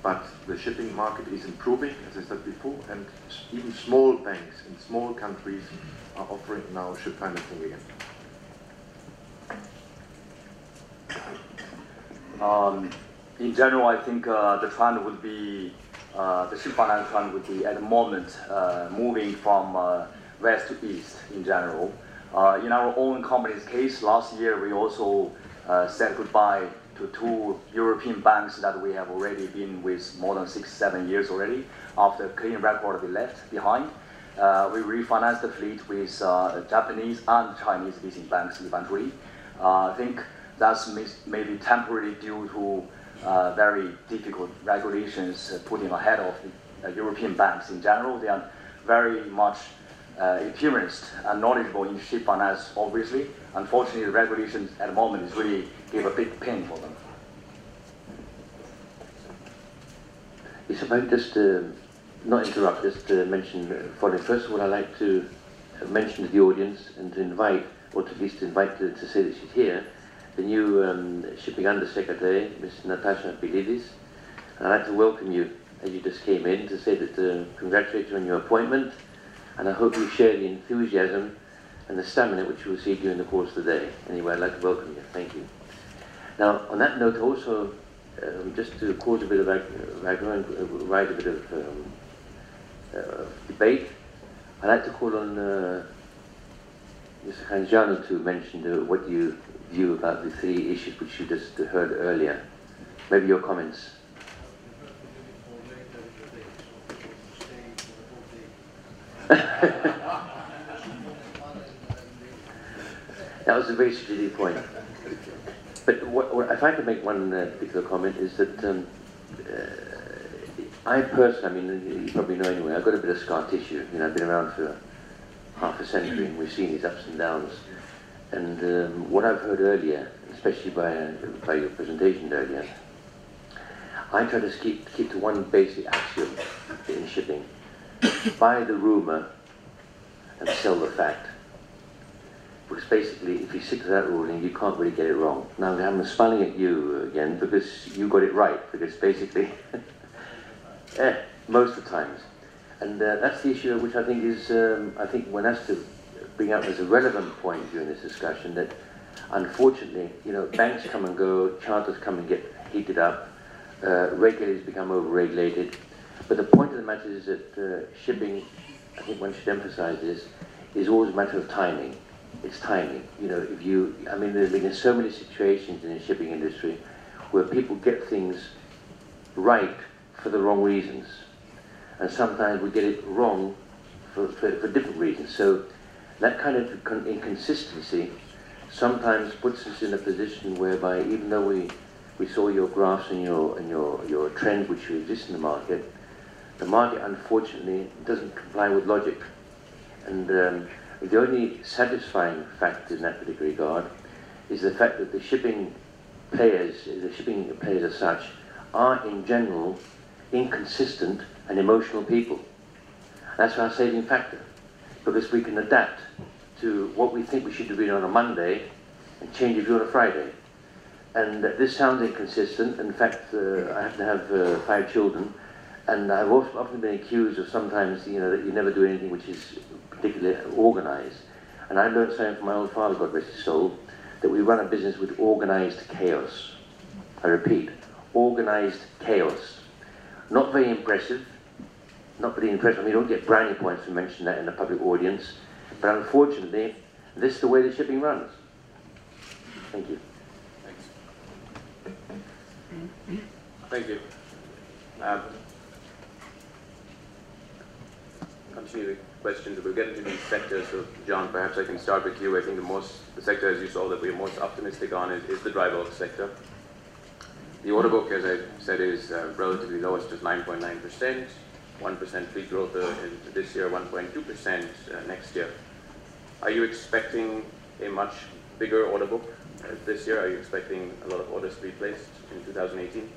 But 0.07 0.25
the 0.47 0.57
shipping 0.57 0.95
market 0.95 1.27
is 1.33 1.45
improving, 1.45 1.92
as 2.09 2.16
I 2.16 2.29
said 2.29 2.45
before, 2.45 2.79
and 2.92 3.05
even 3.51 3.73
small 3.75 4.16
banks 4.16 4.62
in 4.69 4.79
small 4.79 5.12
countries 5.12 5.64
are 6.16 6.29
offering 6.31 6.62
now 6.73 6.95
ship 6.95 7.19
financing 7.19 7.64
again. 7.64 7.81
Um, 12.40 12.88
in 13.40 13.53
general, 13.53 13.88
I 13.88 13.97
think 13.97 14.29
uh, 14.29 14.59
the 14.59 14.69
trend 14.69 15.05
would 15.05 15.21
be 15.21 15.73
uh, 16.14 16.49
the 16.51 16.57
ship 16.57 16.75
finance 16.75 17.09
trend 17.11 17.33
would 17.33 17.49
be 17.49 17.66
at 17.66 17.75
the 17.75 17.81
moment 17.81 18.29
uh, 18.49 18.88
moving 18.92 19.35
from 19.35 19.75
uh, 19.75 20.07
west 20.40 20.69
to 20.69 20.75
east 20.88 21.16
in 21.35 21.42
general. 21.42 21.92
Uh, 22.33 22.61
in 22.64 22.71
our 22.71 22.95
own 22.97 23.25
company's 23.25 23.64
case, 23.64 24.05
last 24.05 24.38
year 24.38 24.62
we 24.62 24.73
also 24.73 25.33
uh, 25.66 25.88
said 25.88 26.16
goodbye 26.16 26.69
to 26.98 27.06
two 27.09 27.61
European 27.74 28.20
banks 28.20 28.59
that 28.59 28.80
we 28.80 28.92
have 28.92 29.11
already 29.11 29.46
been 29.48 29.82
with 29.82 30.18
more 30.18 30.35
than 30.35 30.46
six, 30.46 30.72
seven 30.72 31.09
years 31.09 31.30
already. 31.30 31.64
After 31.96 32.28
clean 32.30 32.59
record 32.59 33.02
we 33.02 33.09
left 33.09 33.50
behind, 33.50 33.90
we 34.37 34.80
refinanced 34.80 35.42
the 35.42 35.48
fleet 35.48 35.87
with 35.88 36.18
Japanese 36.68 37.22
and 37.26 37.56
Chinese 37.59 37.94
leasing 38.02 38.26
banks 38.26 38.61
eventually. 38.61 39.12
I 39.61 39.94
think 39.96 40.22
that's 40.59 40.88
maybe 41.26 41.59
temporarily 41.59 42.14
due 42.14 42.48
to 42.48 42.87
uh, 43.24 43.54
very 43.54 43.90
difficult 44.09 44.50
regulations 44.64 45.52
uh, 45.52 45.59
putting 45.64 45.90
ahead 45.90 46.20
of 46.20 46.35
the 46.82 46.88
uh, 46.88 46.90
European 46.92 47.35
banks 47.35 47.70
in 47.70 47.82
general. 47.82 48.18
They 48.18 48.28
are 48.28 48.50
very 48.87 49.24
much 49.30 49.59
uh, 50.20 50.38
experienced 50.42 51.04
and 51.24 51.40
knowledgeable 51.40 51.85
in 51.85 51.98
ship 52.00 52.24
finance, 52.24 52.72
obviously. 52.76 53.26
Unfortunately, 53.54 54.04
the 54.04 54.11
regulations 54.11 54.70
at 54.80 54.88
the 54.88 54.92
moment 54.92 55.24
is 55.24 55.35
really 55.35 55.68
give 55.92 56.07
a 56.07 56.11
big 56.11 56.38
pain 56.40 56.66
for 56.66 56.79
them. 56.79 56.94
Yes, 60.68 60.83
if 60.83 60.90
I 60.90 61.01
could 61.01 61.11
just 61.11 61.37
uh, 61.37 61.62
not 62.25 62.46
interrupt, 62.46 62.83
just 62.83 63.07
to 63.09 63.25
mention 63.27 63.72
uh, 63.72 63.83
following. 64.01 64.22
First 64.22 64.46
of 64.46 64.53
all, 64.53 64.61
I'd 64.61 64.66
like 64.70 64.99
to 64.99 65.29
mention 65.88 66.27
to 66.27 66.33
the 66.33 66.40
audience 66.40 66.90
and 66.99 67.12
to 67.14 67.20
invite, 67.20 67.66
or 67.94 68.07
at 68.07 68.20
least 68.20 68.42
invite 68.42 68.79
to, 68.79 68.92
to 68.92 69.09
say 69.09 69.22
that 69.22 69.35
she's 69.40 69.53
here, 69.53 69.85
the 70.37 70.42
new 70.42 70.83
um, 70.83 71.25
Shipping 71.38 71.66
Undersecretary, 71.66 72.51
Ms. 72.61 72.85
Natasha 72.85 73.37
Pilides. 73.40 73.90
And 74.59 74.68
I'd 74.68 74.79
like 74.79 74.87
to 74.87 74.92
welcome 74.92 75.31
you 75.31 75.51
as 75.83 75.90
you 75.90 76.01
just 76.01 76.25
came 76.25 76.46
in 76.46 76.66
to 76.68 76.79
say 76.79 76.94
that 76.96 77.18
uh, 77.18 77.44
congratulate 77.59 78.09
you 78.09 78.16
on 78.16 78.27
your 78.27 78.38
appointment 78.38 78.92
and 79.59 79.68
I 79.68 79.72
hope 79.72 79.96
you 79.96 80.09
share 80.09 80.37
the 80.37 80.46
enthusiasm 80.46 81.37
and 81.88 81.99
the 81.99 82.05
stamina 82.05 82.44
which 82.44 82.64
you 82.64 82.72
will 82.72 82.79
see 82.79 82.94
during 82.94 83.18
the 83.18 83.25
course 83.25 83.57
of 83.57 83.64
the 83.64 83.79
day. 83.79 83.88
Anyway, 84.11 84.33
I'd 84.33 84.40
like 84.40 84.61
to 84.61 84.66
welcome 84.66 84.94
you. 84.94 85.03
Thank 85.12 85.35
you. 85.35 85.46
Now, 86.38 86.66
on 86.68 86.79
that 86.81 86.99
note, 86.99 87.16
also, 87.16 87.72
um, 88.22 88.55
just 88.55 88.79
to 88.81 88.92
cause 88.94 89.22
a 89.22 89.27
bit 89.27 89.40
of 89.40 89.46
background, 90.03 90.44
uh, 90.59 90.64
write 90.85 91.11
a 91.11 91.14
bit 91.14 91.27
of 91.27 91.53
um, 91.53 91.92
uh, 92.94 93.25
debate, 93.46 93.88
I'd 94.62 94.68
like 94.68 94.85
to 94.85 94.90
call 94.90 95.16
on 95.16 95.38
uh, 95.38 95.87
Mr. 97.27 97.46
Cangiano 97.49 98.07
to 98.09 98.18
mention 98.18 98.87
what 98.87 99.09
you 99.09 99.38
view 99.70 99.94
about 99.94 100.25
the 100.25 100.31
three 100.31 100.72
issues 100.72 100.99
which 101.01 101.18
you 101.18 101.27
just 101.27 101.57
heard 101.57 101.92
earlier. 101.92 102.44
Maybe 103.11 103.27
your 103.29 103.40
comments. 103.40 103.90
that 109.29 109.88
was 113.46 113.70
a 113.70 113.75
very 113.75 113.94
strategic 113.94 114.37
point. 114.37 114.57
But 115.87 116.05
what, 116.09 116.35
what, 116.35 116.51
if 116.51 116.64
I 116.64 116.72
could 116.72 116.85
make 116.85 117.05
one 117.05 117.33
uh, 117.33 117.46
particular 117.46 117.88
comment 117.88 118.16
is 118.16 118.37
that 118.37 118.62
um, 118.64 118.87
uh, 119.49 119.87
I 120.85 121.01
personally, 121.01 121.61
I 121.61 121.62
mean, 121.62 122.07
you 122.07 122.12
probably 122.12 122.37
know 122.37 122.51
anyway, 122.51 122.75
I've 122.75 122.85
got 122.85 122.94
a 122.94 122.99
bit 122.99 123.11
of 123.11 123.18
scar 123.18 123.49
tissue. 123.49 123.87
You 123.92 123.99
know, 124.01 124.07
I've 124.07 124.14
been 124.14 124.25
around 124.25 124.53
for 124.55 124.77
half 125.59 125.81
a 125.81 125.87
century 125.87 126.27
and 126.27 126.37
we've 126.37 126.53
seen 126.53 126.72
these 126.72 126.85
ups 126.85 127.07
and 127.07 127.16
downs. 127.16 127.53
And 128.33 128.61
um, 128.62 129.11
what 129.11 129.25
I've 129.25 129.40
heard 129.40 129.61
earlier, 129.61 130.11
especially 130.33 130.72
by, 130.72 130.96
uh, 130.96 131.12
by 131.46 131.55
your 131.55 131.70
presentation 131.70 132.33
earlier, 132.33 132.66
I 134.12 134.25
try 134.27 134.40
to 134.40 134.51
keep, 134.61 134.92
keep 134.94 135.11
to 135.12 135.18
one 135.18 135.44
basic 135.44 135.87
axiom 135.87 136.37
in 136.88 137.07
shipping. 137.07 137.44
Buy 138.38 138.64
the 138.64 138.75
rumor 138.75 139.31
and 140.40 140.49
sell 140.49 140.75
the 140.75 140.90
fact. 140.90 141.29
Because 142.68 142.85
basically, 142.85 143.37
if 143.42 143.55
you 143.55 143.61
stick 143.61 143.83
to 143.83 143.88
that 143.88 144.09
ruling, 144.09 144.42
you 144.42 144.50
can't 144.50 144.76
really 144.76 144.94
get 144.94 145.07
it 145.07 145.14
wrong. 145.14 145.48
Now, 145.59 145.79
I'm 145.79 146.05
smiling 146.05 146.42
at 146.42 146.59
you 146.59 147.02
again 147.02 147.38
because 147.38 147.96
you 147.96 148.09
got 148.09 148.22
it 148.22 148.35
right, 148.35 148.61
because 148.72 148.94
basically, 148.94 149.50
eh, 150.98 151.16
most 151.48 151.79
of 151.79 151.85
the 151.85 151.90
times. 151.90 152.20
And 152.81 153.00
uh, 153.00 153.16
that's 153.16 153.42
the 153.42 153.50
issue 153.52 153.79
which 153.79 153.94
I 153.94 154.02
think 154.02 154.24
is, 154.24 154.50
um, 154.50 154.94
I 154.98 155.07
think 155.07 155.29
one 155.29 155.44
has 155.44 155.64
to 155.68 155.87
bring 156.37 156.52
up 156.52 156.64
as 156.64 156.81
a 156.81 156.85
relevant 156.85 157.37
point 157.40 157.70
during 157.70 157.88
this 157.88 158.00
discussion 158.00 158.55
that 158.57 158.70
unfortunately, 159.31 160.11
you 160.24 160.33
know, 160.33 160.46
banks 160.46 160.87
come 160.88 161.05
and 161.05 161.16
go, 161.16 161.57
charters 161.64 161.96
come 161.98 162.18
and 162.18 162.29
get 162.29 162.44
heated 162.72 162.98
up, 162.98 163.29
uh, 163.85 164.11
regulators 164.14 164.64
become 164.64 164.90
over-regulated. 164.90 165.76
But 166.29 166.37
the 166.37 166.44
point 166.44 166.72
of 166.72 166.76
the 166.76 166.83
matter 166.83 167.09
is 167.09 167.26
that 167.26 167.57
uh, 167.59 167.96
shipping, 168.05 168.44
I 168.98 169.02
think 169.02 169.20
one 169.20 169.35
should 169.35 169.48
emphasize 169.48 170.00
this, 170.00 170.26
is 170.74 170.88
always 170.88 171.12
a 171.12 171.16
matter 171.16 171.38
of 171.38 171.48
timing. 171.48 171.96
It's 172.42 172.61
timing. 172.61 173.03
You 173.20 173.29
know, 173.29 173.46
if 173.51 173.62
you, 173.62 173.94
I 174.11 174.16
mean, 174.16 174.33
there's 174.33 174.53
been 174.53 174.72
so 174.72 174.94
many 174.94 175.11
situations 175.11 175.85
in 175.85 175.94
the 175.94 176.01
shipping 176.01 176.31
industry 176.31 176.79
where 177.31 177.44
people 177.44 177.77
get 177.77 178.09
things 178.09 178.37
right 179.35 179.77
for 180.22 180.31
the 180.31 180.38
wrong 180.38 180.62
reasons. 180.62 181.07
And 181.99 182.11
sometimes 182.11 182.62
we 182.62 182.70
get 182.70 182.85
it 182.85 183.05
wrong 183.07 183.57
for, 184.14 184.29
for, 184.29 184.53
for 184.59 184.68
different 184.68 184.96
reasons. 184.96 185.35
So 185.35 185.64
that 186.20 186.38
kind 186.38 186.57
of 186.57 187.07
inconsistency 187.07 188.11
sometimes 188.70 189.35
puts 189.35 189.66
us 189.66 189.83
in 189.83 189.94
a 189.94 189.99
position 189.99 190.55
whereby 190.55 191.01
even 191.01 191.31
though 191.31 191.46
we, 191.46 191.70
we 192.18 192.27
saw 192.27 192.49
your 192.49 192.68
graphs 192.68 193.11
and 193.11 193.22
your, 193.22 193.59
and 193.59 193.68
your, 193.68 194.05
your 194.07 194.31
trend 194.31 194.68
which 194.68 194.90
exist 194.90 195.29
in 195.29 195.35
the 195.35 195.38
market, 195.38 195.92
the 196.59 196.66
market 196.66 197.03
unfortunately 197.03 197.88
doesn't 198.05 198.35
comply 198.35 198.68
with 198.68 198.87
logic. 198.87 199.20
And 200.07 200.31
um, 200.31 200.68
the 201.02 201.20
only 201.20 201.62
satisfying 201.62 202.44
fact 202.59 202.90
in 202.90 203.02
that 203.02 203.18
particular 203.18 203.50
regard 203.50 203.90
is 204.48 204.62
the 204.62 204.70
fact 204.72 204.98
that 204.98 205.12
the 205.12 205.20
shipping 205.20 205.74
players, 206.30 206.85
the 206.85 207.12
shipping 207.12 207.54
players 207.56 207.82
as 207.82 207.98
such, 207.98 208.24
are 208.72 209.06
in 209.06 209.24
general 209.26 209.78
inconsistent 210.32 211.20
and 211.48 211.59
emotional 211.59 212.02
people. 212.02 212.40
That's 213.37 213.59
our 213.59 213.70
saving 213.70 214.04
factor, 214.04 214.40
because 215.04 215.30
we 215.30 215.42
can 215.42 215.59
adapt 215.59 216.00
to 216.61 216.88
what 216.94 217.12
we 217.12 217.22
think 217.22 217.44
we 217.44 217.52
should 217.52 217.68
doing 217.68 217.90
on 217.90 218.02
a 218.02 218.09
Monday 218.09 218.62
and 219.20 219.32
change 219.35 219.59
it 219.59 219.70
on 219.70 219.82
a 219.82 219.87
Friday. 219.87 220.30
And 221.14 221.42
this 221.42 221.76
sounds 221.76 222.02
inconsistent. 222.02 222.80
In 222.80 222.92
fact, 222.92 223.32
uh, 223.32 223.72
I 223.74 223.82
happen 223.82 223.98
to 223.98 224.04
have 224.04 224.32
uh, 224.32 224.59
five 224.61 224.92
children, 224.92 225.32
and 225.87 226.12
I've 226.12 226.30
often 226.30 226.80
been 226.80 226.94
accused 226.94 227.38
of 227.38 227.48
sometimes, 227.48 228.06
you 228.06 228.20
know, 228.20 228.30
that 228.30 228.44
you 228.44 228.52
never 228.52 228.70
do 228.70 228.85
anything 228.85 229.11
which 229.11 229.28
is 229.28 229.59
particularly 230.12 230.57
organized. 230.57 231.19
And 231.69 231.79
I 231.79 231.88
learned 231.88 232.12
something 232.12 232.37
from 232.37 232.47
my 232.47 232.55
old 232.55 232.73
father, 232.73 232.95
God 232.95 233.12
rest 233.12 233.29
his 233.29 233.45
soul, 233.45 233.79
that 234.21 234.29
we 234.29 234.40
run 234.40 234.61
a 234.61 234.64
business 234.64 234.99
with 234.99 235.19
organized 235.19 235.88
chaos. 235.88 236.53
I 237.23 237.29
repeat, 237.29 237.71
organized 238.14 238.81
chaos. 239.01 239.61
Not 240.31 240.53
very 240.53 240.71
impressive, 240.71 241.27
not 242.19 242.35
very 242.35 242.51
impressive. 242.51 242.81
I 242.81 242.83
mean, 242.83 242.92
you 242.92 243.01
don't 243.01 243.09
get 243.09 243.27
brownie 243.27 243.55
points 243.55 243.85
for 243.85 243.90
mentioning 243.90 244.27
that 244.27 244.38
in 244.38 244.49
a 244.49 244.53
public 244.53 244.81
audience, 244.81 245.35
but 245.81 245.97
unfortunately, 245.97 246.75
this 247.16 247.35
is 247.35 247.40
the 247.40 247.49
way 247.49 247.62
the 247.62 247.75
shipping 247.75 248.01
runs. 248.01 248.31
Thank 249.73 249.88
you. 249.90 249.99
Thanks. 250.64 250.83
Thank 253.69 253.88
you. 253.88 254.01
Um, 255.03 255.23
continue 258.57 258.95
the 258.95 258.97
questions. 259.23 259.62
We'll 259.62 259.75
get 259.75 259.88
into 259.88 260.03
these 260.03 260.21
sectors. 260.21 260.66
So, 260.69 260.85
John, 261.07 261.29
perhaps 261.29 261.59
I 261.59 261.64
can 261.64 261.79
start 261.79 262.05
with 262.05 262.21
you. 262.21 262.37
I 262.38 262.42
think 262.42 262.57
the 262.57 262.62
most, 262.62 263.14
the 263.14 263.23
sector, 263.23 263.55
as 263.55 263.61
you 263.61 263.69
saw, 263.69 263.88
that 263.88 264.01
we're 264.01 264.16
most 264.16 264.38
optimistic 264.38 264.92
on 264.92 265.12
is, 265.12 265.23
is 265.29 265.42
the 265.42 265.51
dry 265.51 265.69
bulk 265.69 265.92
sector. 265.92 266.31
The 267.62 267.71
order 267.71 267.88
book, 267.88 268.11
as 268.12 268.25
I 268.25 268.38
said, 268.59 268.81
is 268.81 269.12
uh, 269.12 269.33
relatively 269.37 269.81
low. 269.81 269.97
It's 269.97 270.07
just 270.07 270.23
9.9%. 270.23 271.27
1% 271.81 272.27
fleet 272.29 272.49
growth 272.49 272.75
uh, 272.75 272.95
this 273.35 273.55
year, 273.55 273.69
1.2% 273.69 274.64
uh, 274.64 275.07
next 275.07 275.37
year. 275.37 275.51
Are 276.42 276.51
you 276.51 276.64
expecting 276.64 277.45
a 277.85 277.88
much 277.88 278.12
bigger 278.59 278.87
order 278.87 279.07
book 279.07 279.25
uh, 279.62 279.75
this 279.85 280.07
year? 280.07 280.23
Are 280.23 280.29
you 280.29 280.38
expecting 280.38 280.92
a 281.05 281.09
lot 281.09 281.21
of 281.21 281.31
orders 281.31 281.57
to 281.57 281.62
be 281.62 281.71
placed 281.73 282.09
in 282.35 282.45
2018? 282.47 283.09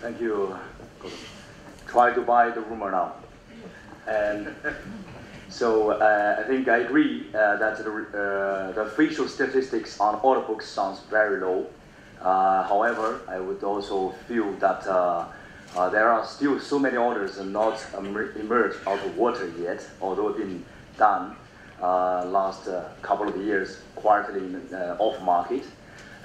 Thank 0.00 0.20
you. 0.20 0.54
Try 1.96 2.12
to 2.12 2.20
buy 2.20 2.50
the 2.50 2.60
rumor 2.60 2.90
now. 2.90 3.14
And 4.06 4.54
so 5.48 5.92
uh, 5.92 6.36
I 6.38 6.42
think 6.46 6.68
I 6.68 6.80
agree 6.80 7.28
uh, 7.30 7.56
that 7.56 7.78
the, 7.78 7.90
uh, 7.90 8.72
the 8.72 8.82
official 8.82 9.26
statistics 9.26 9.98
on 9.98 10.20
order 10.22 10.42
books 10.42 10.68
sounds 10.68 11.00
very 11.08 11.40
low. 11.40 11.64
however, 12.20 13.22
I 13.26 13.40
would 13.40 13.64
also 13.64 14.10
feel 14.28 14.52
that 14.56 14.86
uh, 14.86 15.24
there 15.88 16.10
are 16.12 16.22
still 16.26 16.60
so 16.60 16.78
many 16.78 16.98
orders 16.98 17.40
not 17.40 17.82
emerged 17.96 18.76
out 18.86 19.02
of 19.02 19.16
water 19.16 19.50
yet, 19.58 19.82
although 20.02 20.34
been 20.34 20.62
done 20.98 21.34
uh, 21.80 22.26
last 22.26 22.68
uh, 22.68 22.90
couple 23.00 23.26
of 23.26 23.38
years 23.38 23.80
quietly 23.94 24.40
in, 24.40 24.74
uh, 24.74 24.96
off 24.98 25.18
market. 25.22 25.64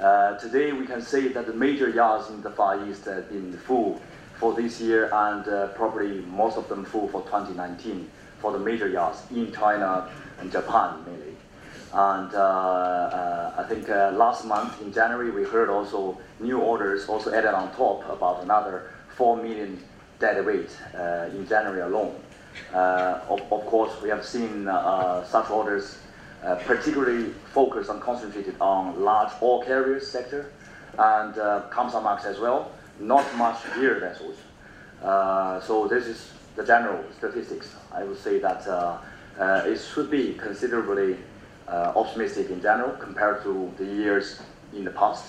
Uh, 0.02 0.38
today 0.38 0.74
we 0.74 0.86
can 0.86 1.02
say 1.02 1.30
that 1.30 1.46
the 1.46 1.54
major 1.54 1.88
yards 1.88 2.30
in 2.30 2.42
the 2.42 2.50
Far 2.50 2.86
East 2.90 3.06
have 3.06 3.30
been 3.30 3.54
full 3.54 4.02
for 4.42 4.54
this 4.54 4.82
year 4.82 5.08
and 5.14 5.48
uh, 5.48 5.68
probably 5.68 6.22
most 6.22 6.58
of 6.58 6.68
them 6.68 6.84
full 6.84 7.08
for 7.08 7.22
2019 7.22 8.10
for 8.40 8.52
the 8.52 8.58
major 8.58 8.88
yards 8.90 9.22
in 9.30 9.54
China 9.54 10.10
and 10.40 10.52
Japan 10.52 11.06
mainly. 11.06 11.36
And 11.94 12.34
I 12.36 13.64
think 13.70 13.88
last 13.88 14.46
month 14.46 14.82
in 14.82 14.92
January 14.92 15.30
we 15.30 15.44
heard 15.44 15.70
also 15.70 16.18
new 16.40 16.58
orders 16.60 17.08
also 17.08 17.32
added 17.32 17.54
on 17.54 17.72
top 17.76 18.10
about 18.10 18.42
another 18.42 18.90
4 19.16 19.38
million 19.38 19.78
deadweight 20.20 20.76
uh, 20.96 21.30
in 21.36 21.48
January 21.48 21.82
alone. 21.82 22.16
Uh, 22.74 23.20
of, 23.30 23.42
of, 23.52 23.66
course, 23.68 23.94
we 24.02 24.10
have 24.10 24.26
seen 24.26 24.68
uh, 24.68 25.24
such 25.26 25.50
orders 25.52 26.00
particularly 26.66 27.32
focused 27.54 27.92
and 27.92 28.02
concentrated 28.02 28.56
on 28.60 29.00
large 29.04 29.32
ore 29.42 29.64
carriers 29.64 30.08
sector 30.08 30.52
and 30.98 31.38
uh, 31.38 31.62
as 32.26 32.40
well, 32.40 32.72
not 33.02 33.26
much 33.36 33.58
gear 33.76 34.00
vessels. 34.00 34.38
Uh, 35.04 35.60
so 35.62 35.88
this 35.88 36.06
is 36.06 36.32
the 36.56 36.64
general 36.64 37.04
statistics. 37.18 37.76
I 37.92 38.04
would 38.04 38.18
say 38.20 38.40
that 38.40 38.68
uh, 38.68 38.98
uh, 39.40 39.64
it 39.66 39.80
should 39.80 40.12
be 40.12 40.34
considerably 40.34 41.18
optimistic 41.68 42.50
in 42.50 42.62
general 42.62 42.92
compared 42.98 43.42
to 43.44 43.72
the 43.78 43.86
years 43.86 44.42
in 44.74 44.84
the 44.84 44.92
past. 44.92 45.24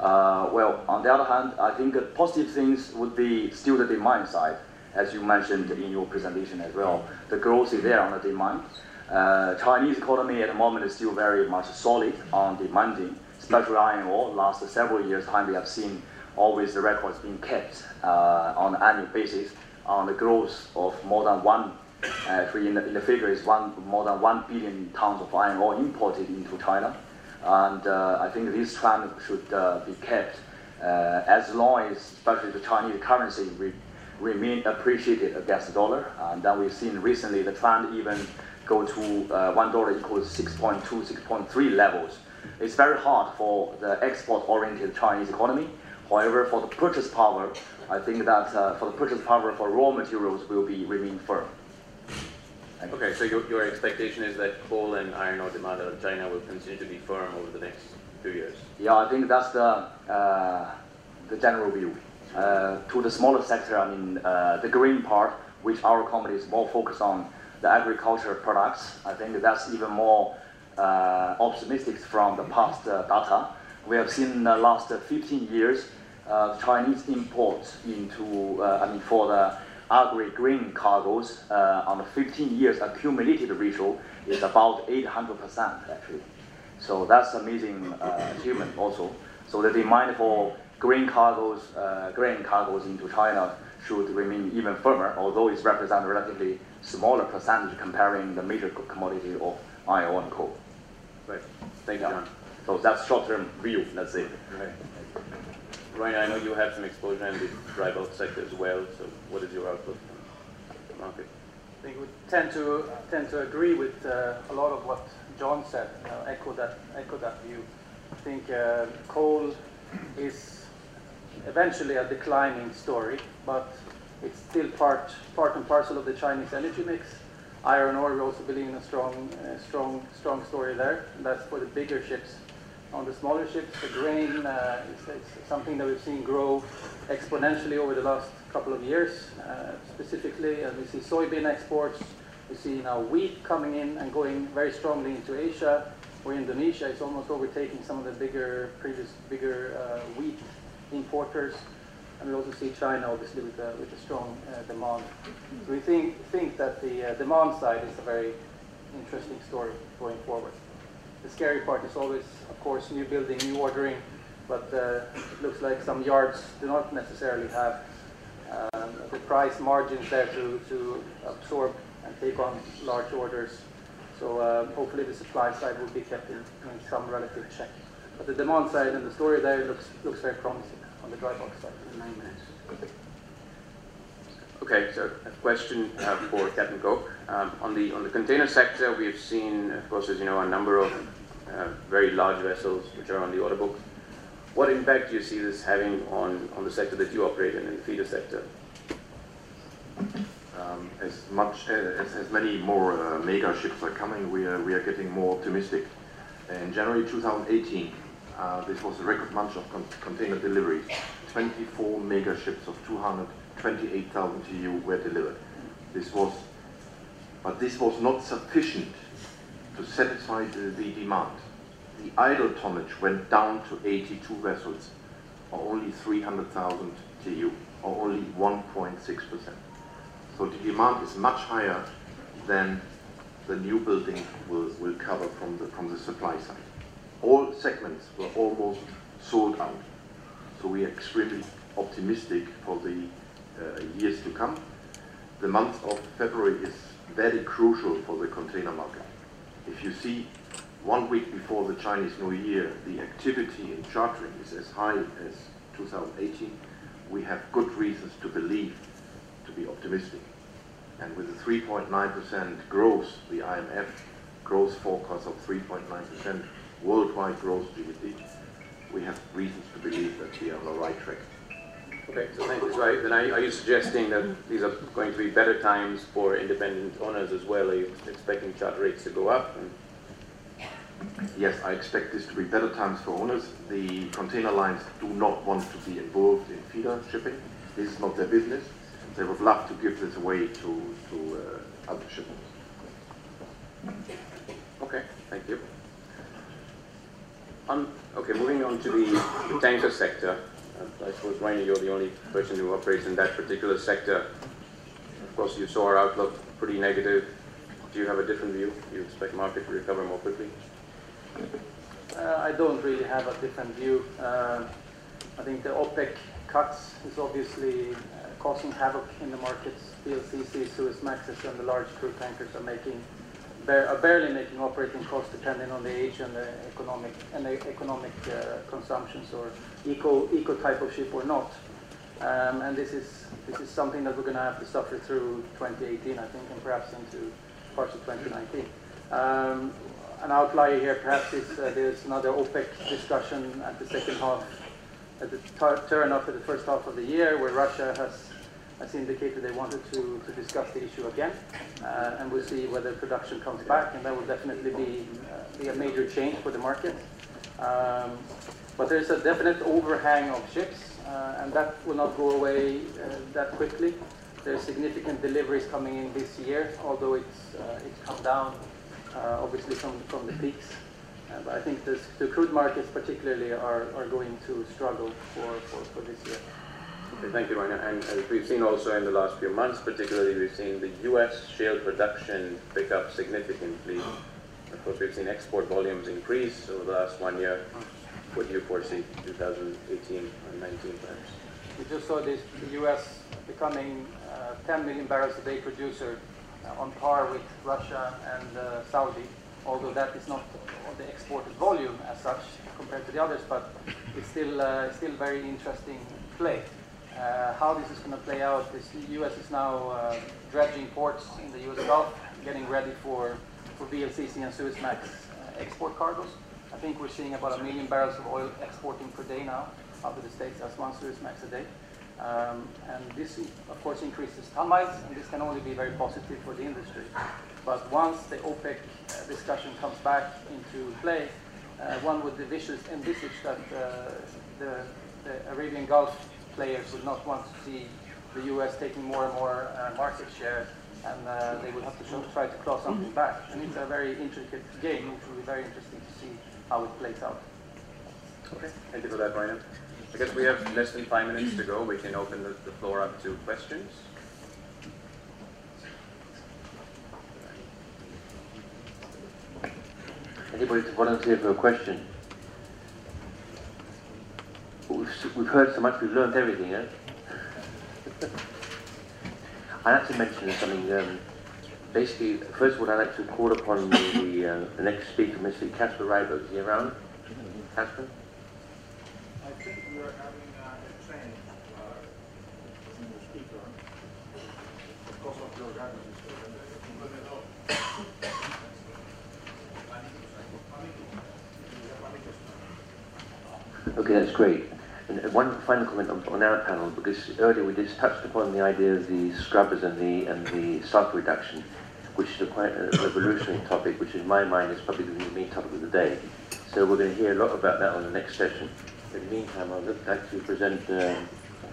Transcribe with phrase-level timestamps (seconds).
[0.00, 4.28] Uh, well, on the other hand, I think positive things would be still the demand
[4.28, 4.56] side,
[4.94, 7.06] as you mentioned in your presentation as well.
[7.28, 8.62] The growth is there on the demand.
[9.10, 14.06] Uh, Chinese economy at the moment is still very much solid on demanding, especially iron
[14.06, 14.30] ore.
[14.30, 16.02] Last several years time we have seen
[16.38, 19.52] always the records being kept uh, on an annual basis
[19.84, 21.72] on the growth of more than one,
[22.28, 25.58] uh, in, the, in the figure is one, more than one billion tons of iron
[25.58, 26.96] ore imported into China.
[27.42, 30.36] And uh, I think this trend should uh, be kept
[30.82, 33.72] uh, as long as, especially the Chinese currency, re
[34.20, 36.10] remain appreciated against the dollar.
[36.18, 38.18] And then we've seen recently the trend even
[38.66, 42.18] go to uh, one dollar equals 6.2, 6.3 levels.
[42.60, 45.68] It's very hard for the export-oriented Chinese economy.
[46.08, 47.52] However, for the purchase power,
[47.90, 51.48] I think that uh, for the purchase power for raw materials will be remain firm.
[52.82, 56.28] Okay, so your, your expectation is that coal and iron ore demand out of China
[56.28, 57.80] will continue to be firm over the next
[58.22, 58.56] few years?
[58.78, 60.70] Yeah, I think that's the, uh,
[61.28, 61.96] the general view.
[62.36, 66.48] Uh, to the smaller sector, I mean, uh, the green part, which our company is
[66.48, 67.28] more focused on
[67.62, 70.36] the agriculture products, I think that's even more
[70.76, 73.48] uh, optimistic from the past uh, data.
[73.86, 75.86] We have seen the last 15 years,
[76.26, 79.56] uh, Chinese imports into, I mean, for the
[79.90, 86.20] agri green cargoes uh, on the 15 years accumulated ratio is about 800% actually.
[86.78, 89.10] So that's amazing uh, achievement also.
[89.48, 93.54] So the demand for green cargoes, uh, grain cargoes into China
[93.86, 99.34] should remain even firmer, although it represents a relatively smaller percentage comparing the major commodity
[99.40, 99.56] of
[99.88, 100.56] iron ore and coal.
[101.26, 101.40] Right.
[101.86, 102.37] Thank you.
[102.68, 104.26] So that's short-term view, let's say.
[104.60, 104.68] Right.
[105.96, 109.04] Rainer, I know you have some exposure in the dry bulk sector as well, so
[109.30, 109.96] what is your outlook
[110.68, 111.26] on the market?
[111.80, 115.08] I think we tend to tend to agree with uh, a lot of what
[115.38, 115.88] John said,
[116.26, 117.64] echo that echo that view.
[118.12, 119.54] I think uh, coal
[120.18, 120.66] is
[121.46, 123.78] eventually a declining story, but
[124.22, 127.06] it's still part, part and parcel of the Chinese energy mix.
[127.64, 131.44] Iron ore, we also believe in a strong, uh, strong, strong story there, and that's
[131.46, 132.34] for the bigger ships.
[132.92, 136.64] On the smaller ships, the grain uh, is, is something that we've seen grow
[137.08, 142.02] exponentially over the last couple of years, uh, specifically, and we see soybean exports,
[142.48, 145.92] we see now wheat coming in and going very strongly into Asia,
[146.24, 150.38] where Indonesia is almost overtaking some of the bigger, previous bigger uh, wheat
[150.90, 151.54] importers.
[152.20, 155.04] And we also see China, obviously, with a, with a strong uh, demand.
[155.66, 158.32] So we think, think that the uh, demand side is a very
[158.98, 160.52] interesting story going forward.
[161.22, 163.96] The scary part is always, of course, new building, new ordering,
[164.46, 167.82] but uh, it looks like some yards do not necessarily have
[168.50, 173.60] um, the price margins there to, to absorb and take on large orders.
[174.18, 177.68] So uh, hopefully the supply side will be kept in, in some relative check.
[178.16, 181.34] But the demand side and the story there looks, looks very promising on the dry
[181.34, 181.72] bulk side.
[181.92, 182.92] in Nine minutes.
[184.62, 187.10] Okay, so a question uh, for Captain Cook.
[187.28, 190.40] Um, on the on the container sector, we have seen, of course, as you know,
[190.40, 190.92] a number of
[191.52, 193.78] uh, very large vessels which are on the order book.
[194.54, 197.66] What impact do you see this having on, on the sector that you operate in,
[197.66, 198.44] in the feeder sector?
[200.58, 204.72] Um, as much as, as many more uh, mega ships are coming, we are we
[204.72, 205.84] are getting more optimistic.
[206.50, 207.92] In January 2018,
[208.38, 210.86] uh, this was a record month of con container deliveries.
[211.32, 215.36] 24 mega ships of 228,000 TEU were delivered.
[215.92, 216.32] This was,
[217.48, 218.94] but this was not sufficient
[219.74, 221.32] to satisfy the, the demand.
[222.04, 224.90] The idle tonnage went down to 82 vessels,
[225.50, 226.92] or only 300,000
[227.24, 227.50] TEU,
[227.82, 229.56] or only 1.6 percent.
[230.36, 231.82] So the demand is much higher
[232.46, 232.82] than
[233.46, 236.56] the new building will, will cover from the, from the supply side.
[237.22, 238.80] All segments were almost
[239.22, 239.80] sold out.
[240.60, 241.42] So we are extremely
[241.78, 243.04] optimistic for the
[243.58, 244.60] uh, years to come.
[245.40, 246.74] The month of February is
[247.14, 249.02] very crucial for the container market.
[249.66, 250.26] If you see
[250.84, 255.34] one week before the Chinese New Year, the activity in chartering is as high as
[255.76, 256.50] 2018,
[257.10, 258.76] we have good reasons to believe
[259.46, 260.20] to be optimistic.
[261.00, 263.86] And with the 3.9% growth, the IMF
[264.44, 266.44] growth forecast of 3.9%
[266.82, 268.14] worldwide growth GDP,
[268.92, 271.18] we have reasons to believe that we are on the right track.
[272.10, 272.72] Okay, so thank you.
[272.72, 276.36] So I, then are you suggesting that these are going to be better times for
[276.36, 277.70] independent owners as well?
[277.70, 279.56] Are you expecting charter rates to go up?
[281.36, 283.50] Yes, I expect this to be better times for owners.
[283.68, 287.40] The container lines do not want to be involved in feeder shipping.
[287.76, 288.64] This is not their business.
[289.14, 292.34] They would love to give this away to, to uh, other shippers.
[294.82, 295.60] Okay, thank you.
[298.16, 300.38] Okay, moving on to the tanker sector.
[301.04, 304.26] I suppose, Rainer, you're the only person who operates in that particular sector.
[305.22, 307.26] Of course, you saw our outlook pretty negative.
[307.92, 308.72] Do you have a different view?
[308.90, 310.48] Do you expect market to recover more quickly?
[312.16, 314.04] Uh, I don't really have a different view.
[314.20, 314.64] Uh,
[315.38, 316.16] I think the OPEC
[316.48, 317.96] cuts is obviously uh,
[318.38, 319.92] causing havoc in the markets.
[320.06, 323.00] VLCC, Suezmaxes, and the large crude tankers are making
[323.74, 328.12] are barely making operating costs depending on the age and the economic and the economic
[328.28, 329.50] uh, consumptions or
[329.86, 331.52] eco eco type of ship or not.
[332.20, 335.44] Um, and this is this is something that we're going to have to suffer through
[335.58, 337.32] 2018, I think, and perhaps into
[337.76, 338.66] parts of 2019.
[339.12, 339.72] Um,
[340.22, 344.44] an outlier here perhaps is uh, there's another OPEC discussion at the second half,
[345.20, 345.38] at the
[345.88, 348.27] turn after the first half of the year, where Russia has
[348.80, 351.32] has indicated they wanted to, to discuss the issue again,
[351.82, 355.68] uh, and we'll see whether production comes back, and that will definitely be, uh, be
[355.68, 356.94] a major change for the market.
[357.58, 358.18] Um,
[358.76, 363.16] but there's a definite overhang of ships, uh, and that will not go away uh,
[363.32, 363.94] that quickly.
[364.44, 368.54] There's significant deliveries coming in this year, although it's, uh, it's come down
[369.16, 370.72] uh, obviously from, from the peaks.
[371.44, 375.84] but I think this, the crude markets particularly are, are going to struggle for, for,
[375.86, 376.38] for this year.
[377.20, 377.76] Thank you, Rainer.
[377.76, 381.48] And as we've seen also in the last few months, particularly, we've seen the U.S.
[381.48, 383.98] shale production pick up significantly.
[384.72, 387.64] Of course, we've seen export volumes increase over the last one year.
[388.34, 391.30] What do you foresee 2018 and 19 perhaps?
[391.78, 393.18] We just saw this, the U.S.
[393.48, 396.20] becoming uh, 10 million barrels a day producer
[396.64, 399.26] uh, on par with Russia and uh, Saudi,
[399.66, 400.44] although that is not
[400.96, 402.40] the exported volume as such
[402.76, 403.74] compared to the others, but
[404.16, 405.98] it's still, uh, still very interesting
[406.36, 406.62] play.
[407.18, 409.36] Uh, how this is going to play out, the U.S.
[409.38, 410.16] is now uh,
[410.52, 411.84] dredging ports in the U.S.
[411.84, 412.14] Gulf,
[412.44, 413.36] getting ready for,
[413.76, 416.28] for VLCC and Suezmax uh, export cargoes.
[416.72, 419.66] I think we're seeing about a million barrels of oil exporting per day now.
[420.04, 421.64] out of the States as one Suezmax a day.
[422.20, 426.38] Um, and this, of course, increases ton miles, and this can only be very positive
[426.44, 427.02] for the industry.
[427.64, 431.28] But once the OPEC uh, discussion comes back into play,
[431.80, 434.12] uh, one would envisage that uh,
[434.60, 434.84] the,
[435.24, 436.28] the Arabian Gulf
[436.58, 437.86] players would not want to see
[438.34, 438.76] the U.S.
[438.80, 440.66] taking more and more uh, market share,
[441.04, 443.42] and uh, they would have to show, try to claw something back.
[443.52, 446.32] And it's a very intricate game, which will be very interesting to see
[446.68, 447.40] how it plays out.
[448.54, 449.62] Okay, thank you for that, Rainer.
[450.12, 451.84] I guess we have less than five minutes to go.
[451.84, 453.92] We can open the, the floor up to questions.
[460.52, 462.04] Anybody to volunteer for a question?
[464.88, 466.84] We've, we've heard so much, we've learned everything, eh?
[469.84, 470.92] I'd like to mention something.
[470.92, 471.20] Um,
[471.92, 475.76] basically, first of all, I'd like to call upon the, uh, the next speaker, Mr.
[475.76, 476.44] Casper Reiber.
[476.44, 476.92] Is he around?
[477.74, 478.08] Casper?
[479.44, 481.20] I think we are having uh, a
[481.78, 481.94] uh,
[482.96, 483.60] from the speaker
[485.06, 486.16] because of your guidance.
[493.98, 494.70] Okay, that's great.
[495.18, 498.60] Uh, one final comment on, on our panel, because earlier we just touched upon the
[498.60, 501.64] idea of the scrubbers and the and the sulfur reduction,
[502.14, 505.48] which is a quite a revolutionary topic, which in my mind is probably the main
[505.48, 506.18] topic of the day.
[506.72, 508.68] So we're going to hear a lot about that on the next session.
[509.14, 511.28] In the meantime, I'd like to present um,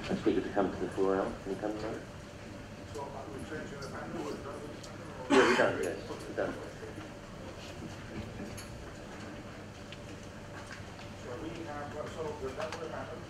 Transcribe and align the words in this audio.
a 0.09 0.15
speaker 0.15 0.41
to 0.41 0.49
come 0.49 0.71
to 0.71 0.79
the 0.79 0.87
floor. 0.89 1.25
Can 1.43 1.51
you 1.51 1.57
come 1.59 1.73
now? 1.75 1.89
We 5.29 5.35
Yeah, 5.35 5.49
we're 5.49 5.55
done, 5.55 5.79
yes, 5.83 5.95
we're 6.09 6.45
done. 6.45 6.53
So 11.23 11.29
we 11.43 11.49
uh, 11.67 13.24